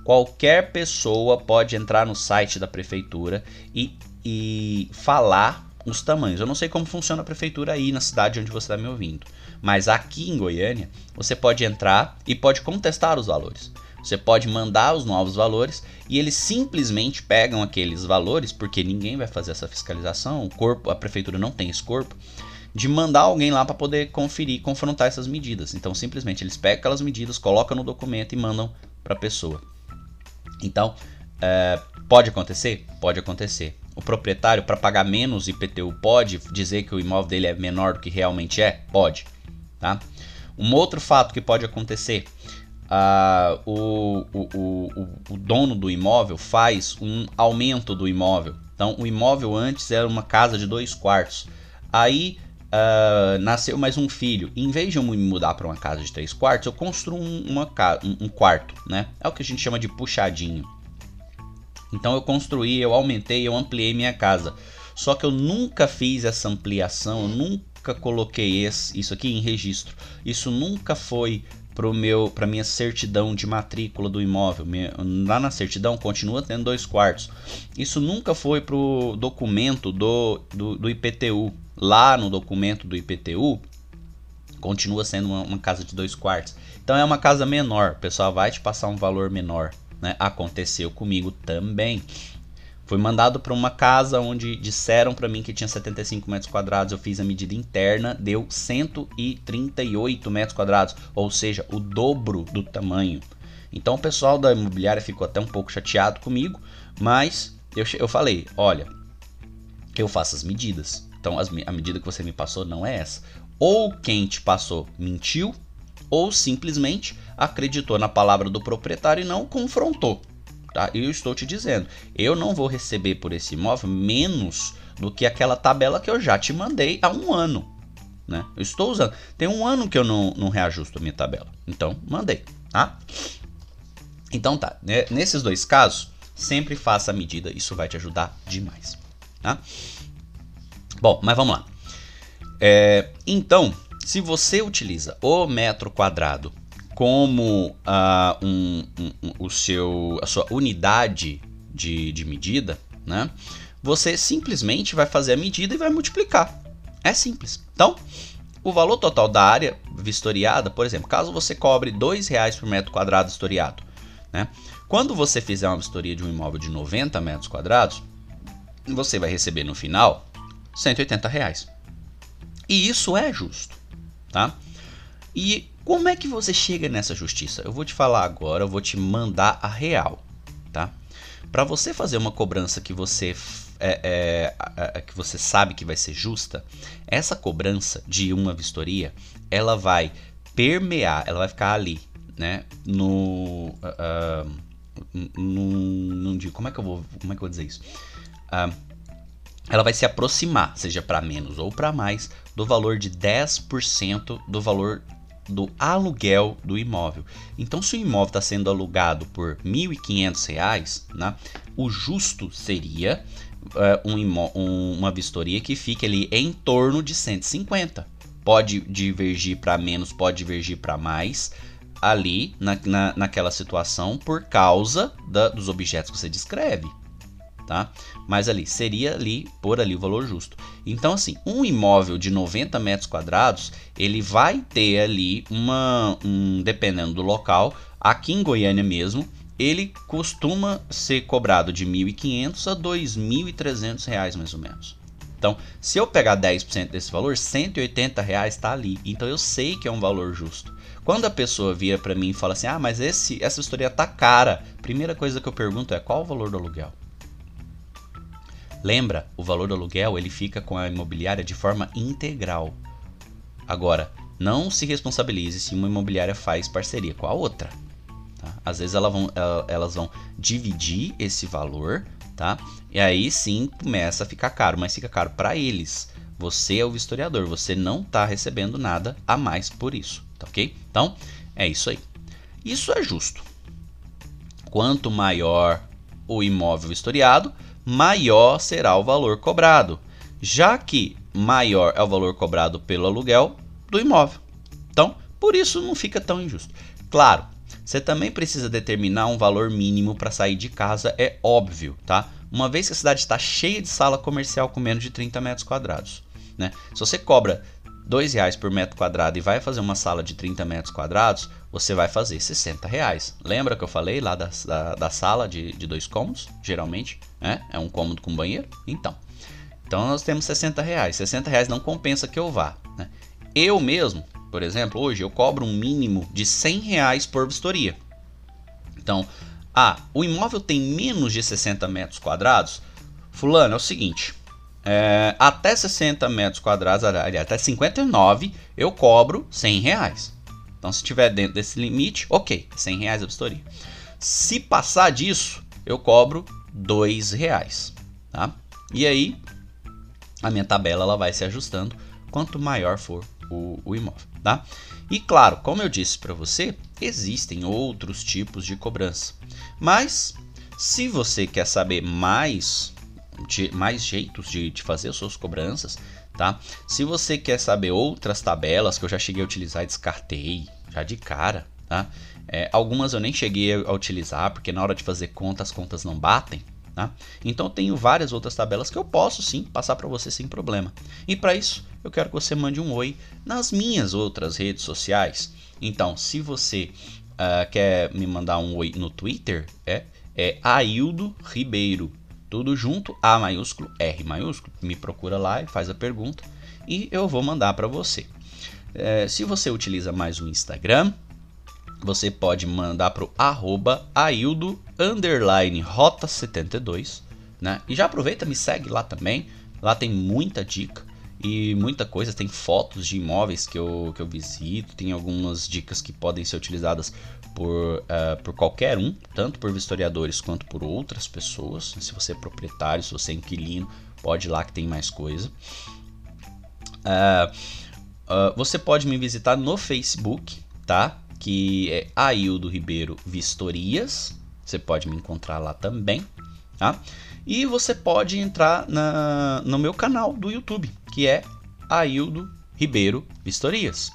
[0.05, 3.45] Qualquer pessoa pode entrar no site da prefeitura
[3.75, 6.41] e, e falar os tamanhos.
[6.41, 9.27] Eu não sei como funciona a prefeitura aí na cidade onde você está me ouvindo,
[9.61, 13.73] mas aqui em Goiânia você pode entrar e pode contestar os valores.
[14.03, 19.27] Você pode mandar os novos valores e eles simplesmente pegam aqueles valores, porque ninguém vai
[19.27, 22.17] fazer essa fiscalização, o corpo, a prefeitura não tem esse corpo,
[22.75, 25.75] de mandar alguém lá para poder conferir, confrontar essas medidas.
[25.75, 28.73] Então simplesmente eles pegam aquelas medidas, colocam no documento e mandam
[29.05, 29.61] para a pessoa.
[30.63, 30.95] Então
[31.41, 32.87] é, pode acontecer?
[33.01, 33.80] Pode acontecer.
[33.95, 38.01] O proprietário, para pagar menos IPTU, pode dizer que o imóvel dele é menor do
[38.01, 38.83] que realmente é?
[38.93, 39.27] Pode.
[39.79, 39.99] Tá?
[40.57, 42.25] Um outro fato que pode acontecer
[42.89, 48.55] ah, o, o, o, o, dono do imóvel faz um aumento do imóvel.
[48.75, 51.47] Então, o imóvel antes era uma casa de dois quartos.
[51.93, 52.39] Aí
[52.73, 54.51] ah, nasceu mais um filho.
[54.55, 57.47] Em vez de eu me mudar para uma casa de três quartos, eu construo um,
[57.49, 57.69] uma,
[58.05, 58.75] um, um quarto.
[58.89, 59.07] Né?
[59.21, 60.65] É o que a gente chama de puxadinho.
[61.93, 64.55] Então, eu construí, eu aumentei, eu ampliei minha casa.
[64.95, 69.97] Só que eu nunca fiz essa ampliação, eu nunca coloquei esse, isso aqui em registro.
[70.25, 71.43] Isso nunca foi
[71.75, 74.67] pro meu para minha certidão de matrícula do imóvel.
[75.27, 77.31] Lá na certidão continua tendo dois quartos.
[77.77, 81.53] Isso nunca foi pro documento do, do, do IPTU.
[81.77, 83.59] Lá no documento do IPTU
[84.61, 86.55] continua sendo uma, uma, casa de dois quartos.
[86.85, 87.93] Então é uma casa menor.
[87.93, 89.71] O pessoal vai te passar um valor menor.
[90.01, 90.17] Né?
[90.19, 92.03] Aconteceu comigo também.
[92.87, 96.93] Fui mandado para uma casa onde disseram para mim que tinha 75 metros quadrados.
[96.93, 103.21] Eu fiz a medida interna, deu 138 metros quadrados, ou seja, o dobro do tamanho.
[103.73, 106.61] Então o pessoal da imobiliária ficou até um pouco chateado comigo,
[106.99, 108.89] mas eu, eu falei: olha,
[109.97, 111.09] eu faço as medidas.
[111.21, 113.23] Então as, a medida que você me passou não é essa.
[113.59, 115.55] Ou quem te passou mentiu,
[116.11, 120.21] ou simplesmente acreditou na palavra do proprietário e não confrontou.
[120.75, 120.91] Tá?
[120.93, 125.57] Eu estou te dizendo, eu não vou receber por esse imóvel menos do que aquela
[125.57, 127.67] tabela que eu já te mandei há um ano.
[128.29, 128.45] Né?
[128.57, 129.13] Eu estou usando.
[129.37, 131.49] Tem um ano que eu não, não reajusto a minha tabela.
[131.67, 132.45] Então, mandei.
[132.71, 132.99] Tá?
[134.33, 134.77] Então tá.
[134.83, 135.07] Né?
[135.11, 137.51] Nesses dois casos, sempre faça a medida.
[137.51, 138.97] Isso vai te ajudar demais.
[139.43, 139.59] Tá?
[141.01, 141.65] Bom, mas vamos lá.
[142.61, 143.75] É, então,
[144.11, 146.53] se você utiliza o metro quadrado
[146.97, 151.41] como uh, um, um, o seu, a sua unidade
[151.73, 153.31] de, de medida, né?
[153.81, 156.61] Você simplesmente vai fazer a medida e vai multiplicar.
[157.05, 157.65] É simples.
[157.73, 157.95] Então,
[158.65, 162.91] o valor total da área vistoriada, por exemplo, caso você cobre R$ reais por metro
[162.91, 163.81] quadrado vistoriado,
[164.33, 164.49] né?
[164.89, 168.03] Quando você fizer uma vistoria de um imóvel de 90 metros quadrados,
[168.89, 170.27] você vai receber no final
[170.75, 171.69] 180 reais.
[172.69, 173.80] E isso é justo,
[174.31, 174.55] tá?
[175.35, 177.63] E como é que você chega nessa justiça?
[177.65, 180.25] Eu vou te falar agora, eu vou te mandar a real,
[180.73, 180.91] tá?
[181.51, 183.35] Para você fazer uma cobrança que você
[183.81, 184.55] é, é,
[184.95, 186.65] é, que você sabe que vai ser justa,
[187.07, 189.13] essa cobrança de uma vistoria,
[189.51, 190.13] ela vai
[190.55, 191.99] permear, ela vai ficar ali,
[192.37, 192.65] né?
[192.85, 194.51] No, uh,
[195.35, 197.81] no, no como é que eu vou, como é que eu vou dizer isso?
[198.53, 198.73] Uh,
[199.69, 204.61] ela vai se aproximar, seja para menos ou para mais, do valor de 10% do
[204.61, 205.03] valor
[205.49, 207.25] do aluguel do imóvel.
[207.59, 211.35] Então, se o imóvel está sendo alugado por R$ 1.500, né,
[211.77, 213.25] o justo seria
[213.75, 214.21] uh, um
[214.55, 218.07] um, uma vistoria que fique ali em torno de 150.
[218.45, 221.53] Pode divergir para menos, pode divergir para mais
[222.01, 226.89] ali na, na, naquela situação por causa da, dos objetos que você descreve
[227.71, 227.93] tá?
[228.29, 230.57] Mas ali seria ali por ali o valor justo.
[230.87, 237.15] Então assim, um imóvel de 90 metros quadrados, ele vai ter ali uma, um, dependendo
[237.15, 244.35] do local, aqui em Goiânia mesmo, ele costuma ser cobrado de 1.500 a 2.300 reais
[244.35, 245.01] mais ou menos.
[245.41, 248.99] Então, se eu pegar 10% desse valor, 180 reais está ali.
[249.05, 250.75] Então eu sei que é um valor justo.
[251.03, 254.07] Quando a pessoa vira para mim e fala assim, ah, mas esse, essa história tá
[254.07, 256.93] cara, primeira coisa que eu pergunto é qual o valor do aluguel?
[258.83, 262.75] Lembra, o valor do aluguel ele fica com a imobiliária de forma integral.
[263.69, 267.69] Agora, não se responsabilize se uma imobiliária faz parceria com a outra.
[268.39, 268.55] Tá?
[268.65, 269.31] Às vezes elas vão,
[269.69, 272.59] elas vão dividir esse valor, tá?
[272.91, 276.09] E aí sim começa a ficar caro, mas fica caro para eles.
[276.39, 280.75] Você é o historiador, você não está recebendo nada a mais por isso, tá ok?
[280.91, 281.15] Então
[281.55, 281.99] é isso aí.
[282.65, 283.43] Isso é justo.
[284.71, 285.83] Quanto maior
[286.27, 287.53] o imóvel historiado,
[287.91, 289.99] maior será o valor cobrado,
[290.41, 293.57] já que maior é o valor cobrado pelo aluguel
[293.91, 294.41] do imóvel.
[294.91, 296.73] Então, Por isso não fica tão injusto.
[297.11, 297.47] Claro,
[297.83, 302.29] você também precisa determinar um valor mínimo para sair de casa, é óbvio, tá?
[302.53, 305.67] Uma vez que a cidade está cheia de sala comercial com menos de 30 metros
[305.67, 306.23] quadrados.
[306.59, 306.73] Né?
[306.93, 307.65] Se você cobra
[308.19, 311.95] R$ reais por metro quadrado e vai fazer uma sala de 30 metros quadrados, você
[311.95, 313.35] vai fazer 60 reais.
[313.45, 316.49] Lembra que eu falei lá da, da, da sala de, de dois cômodos?
[316.63, 317.63] Geralmente né?
[317.71, 318.69] é um cômodo com banheiro?
[318.87, 319.15] Então,
[319.87, 321.17] então nós temos 60 reais.
[321.17, 322.77] 60 reais não compensa que eu vá.
[322.97, 323.09] Né?
[323.55, 327.97] Eu mesmo, por exemplo, hoje eu cobro um mínimo de 100 reais por vistoria.
[328.97, 329.27] Então,
[329.75, 332.83] ah, o imóvel tem menos de 60 metros quadrados?
[333.31, 334.35] Fulano, é o seguinte,
[334.85, 340.33] é, até 60 metros quadrados, aliás, até 59, eu cobro 100 reais.
[340.79, 343.61] Então, se tiver dentro desse limite, ok, 100 reais a vistoria.
[344.19, 347.93] Se passar disso, eu cobro 2 reais,
[348.31, 348.55] tá?
[348.93, 349.37] E aí,
[350.43, 351.95] a minha tabela ela vai se ajustando
[352.31, 354.65] quanto maior for o, o imóvel, tá?
[355.11, 359.35] E claro, como eu disse para você, existem outros tipos de cobrança.
[359.79, 360.35] Mas,
[360.79, 362.95] se você quer saber mais
[363.47, 365.99] de, mais jeitos de, de fazer as suas cobranças,
[366.37, 366.59] tá?
[366.87, 371.17] Se você quer saber outras tabelas que eu já cheguei a utilizar descartei, já de
[371.17, 372.09] cara, tá?
[372.49, 376.05] É, algumas eu nem cheguei a utilizar, porque na hora de fazer conta as contas
[376.05, 376.63] não batem,
[376.95, 377.13] tá?
[377.45, 380.93] Então eu tenho várias outras tabelas que eu posso sim passar para você sem problema.
[381.27, 385.53] E para isso, eu quero que você mande um oi nas minhas outras redes sociais.
[385.81, 386.91] Então, se você
[387.33, 390.05] uh, quer me mandar um oi no Twitter, é,
[390.37, 392.13] é Aildo Ribeiro
[392.51, 394.73] tudo junto, A maiúsculo, R maiúsculo.
[394.83, 396.43] Me procura lá e faz a pergunta
[396.87, 398.27] e eu vou mandar para você.
[398.93, 401.13] É, se você utiliza mais o Instagram,
[402.03, 407.23] você pode mandar para o arroba aildo underline rota 72,
[407.61, 407.81] né?
[407.89, 409.47] E já aproveita, me segue lá também.
[409.81, 411.05] Lá tem muita dica
[411.43, 412.33] e muita coisa.
[412.33, 416.57] Tem fotos de imóveis que eu, que eu visito, tem algumas dicas que podem ser
[416.57, 417.13] utilizadas
[417.55, 421.95] por, uh, por qualquer um, tanto por vistoriadores quanto por outras pessoas.
[421.99, 423.91] Se você é proprietário, se você é inquilino,
[424.23, 425.51] pode ir lá que tem mais coisa.
[426.99, 427.51] Uh,
[428.27, 431.19] uh, você pode me visitar no Facebook, tá?
[431.39, 434.35] Que é Aildo Ribeiro Vistorias.
[434.65, 436.27] Você pode me encontrar lá também,
[436.79, 436.99] tá?
[437.47, 441.43] E você pode entrar na, no meu canal do YouTube, que é
[441.89, 444.11] Aildo Ribeiro Vistorias.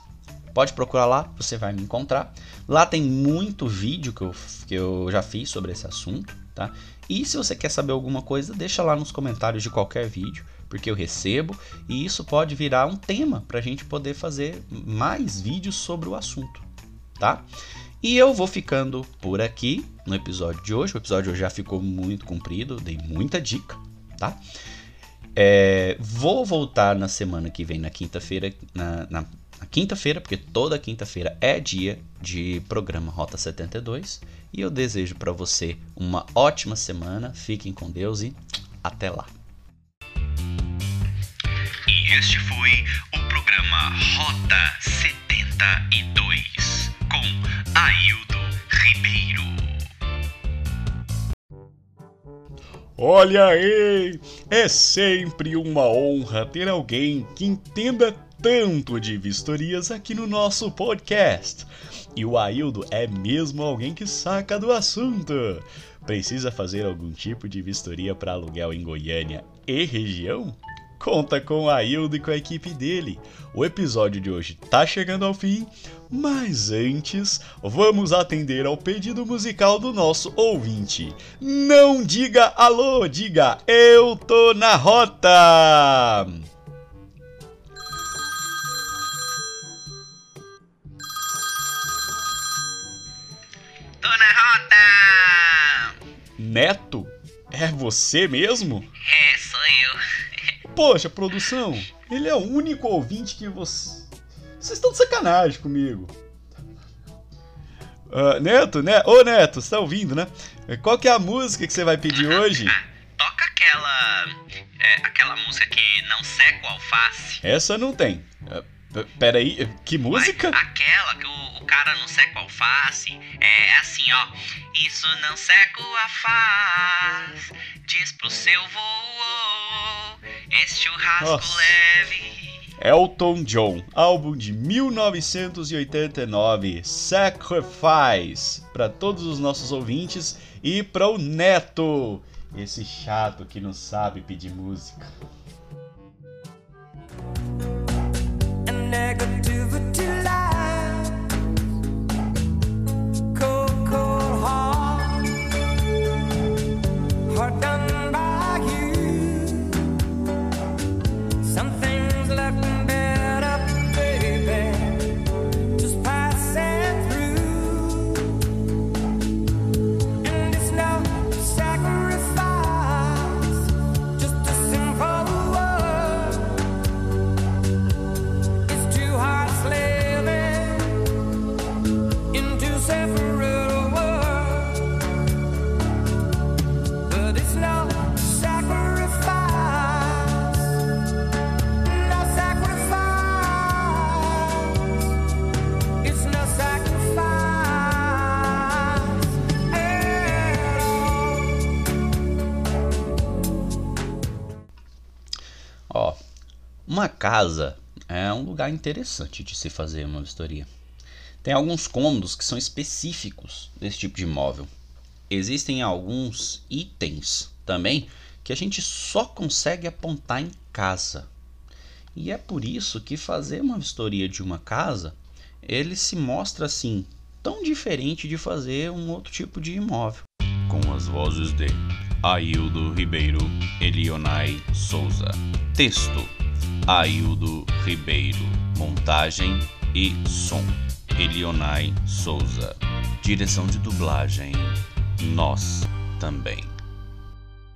[0.53, 2.33] Pode procurar lá, você vai me encontrar.
[2.67, 4.35] Lá tem muito vídeo que eu,
[4.67, 6.71] que eu já fiz sobre esse assunto, tá?
[7.07, 10.89] E se você quer saber alguma coisa, deixa lá nos comentários de qualquer vídeo, porque
[10.89, 11.57] eu recebo
[11.87, 16.15] e isso pode virar um tema para a gente poder fazer mais vídeos sobre o
[16.15, 16.61] assunto,
[17.19, 17.43] tá?
[18.01, 20.93] E eu vou ficando por aqui no episódio de hoje.
[20.95, 23.75] O episódio hoje já ficou muito comprido, dei muita dica,
[24.17, 24.37] tá?
[25.35, 29.25] É, vou voltar na semana que vem, na quinta-feira, na, na
[29.59, 34.21] na quinta-feira, porque toda quinta-feira é dia de programa Rota 72.
[34.51, 37.33] E eu desejo para você uma ótima semana.
[37.33, 38.35] Fiquem com Deus e
[38.83, 39.25] até lá.
[41.87, 42.83] E este foi
[43.13, 47.21] o programa Rota 72 com
[47.77, 48.37] Aildo
[48.69, 49.43] Ribeiro.
[52.97, 54.19] Olha aí!
[54.49, 61.65] É sempre uma honra ter alguém que entenda tanto de vistorias aqui no nosso podcast.
[62.15, 65.33] E o Aildo é mesmo alguém que saca do assunto.
[66.05, 70.55] Precisa fazer algum tipo de vistoria para aluguel em Goiânia e região?
[70.99, 73.19] Conta com o Aildo e com a equipe dele.
[73.53, 75.67] O episódio de hoje tá chegando ao fim,
[76.09, 81.13] mas antes, vamos atender ao pedido musical do nosso ouvinte.
[81.39, 86.25] Não diga alô, diga eu tô na rota!
[94.25, 95.95] Na rota!
[96.39, 97.07] Neto?
[97.51, 98.83] É você mesmo?
[99.11, 100.71] É, sou eu.
[100.75, 104.03] Poxa, produção, ele é o único ouvinte que você.
[104.59, 106.07] Vocês estão de sacanagem comigo.
[108.07, 109.01] Uh, Neto, né?
[109.05, 110.27] Ô Neto, você tá ouvindo, né?
[110.81, 112.65] Qual que é a música que você vai pedir hoje?
[113.17, 114.25] Toca aquela.
[114.79, 117.39] É, aquela música que não seca o alface.
[117.43, 118.23] Essa não tem.
[118.95, 120.49] Uh, peraí, que música?
[120.49, 123.19] Ué, aquela que o, o cara não seca o alface.
[123.39, 124.27] É assim, ó.
[124.73, 127.51] Isso não seca o alface.
[127.85, 130.19] Diz pro seu voo.
[130.63, 131.57] Esse churrasco Nossa.
[131.57, 132.45] leve.
[132.81, 142.21] Elton John, álbum de 1989, Sacrifice, para todos os nossos ouvintes e para o Neto,
[142.55, 145.07] esse chato que não sabe pedir música.
[148.89, 149.44] negative
[206.95, 207.77] Uma casa
[208.07, 210.65] é um lugar interessante de se fazer uma vistoria.
[211.43, 214.65] Tem alguns cômodos que são específicos desse tipo de imóvel.
[215.29, 218.07] Existem alguns itens também
[218.45, 221.27] que a gente só consegue apontar em casa.
[222.15, 225.13] E é por isso que fazer uma vistoria de uma casa,
[225.61, 227.05] ele se mostra assim
[227.43, 230.23] tão diferente de fazer um outro tipo de imóvel.
[230.69, 231.67] Com as vozes de
[232.23, 233.39] Aildo Ribeiro,
[233.81, 235.29] Elionai Souza.
[235.75, 236.44] Texto:
[236.87, 238.45] Aildo Ribeiro.
[238.77, 239.59] Montagem
[239.95, 240.63] e som:
[241.17, 242.75] Elionai Souza.
[243.23, 244.51] Direção de dublagem:
[245.33, 245.81] Nós
[246.19, 246.74] também.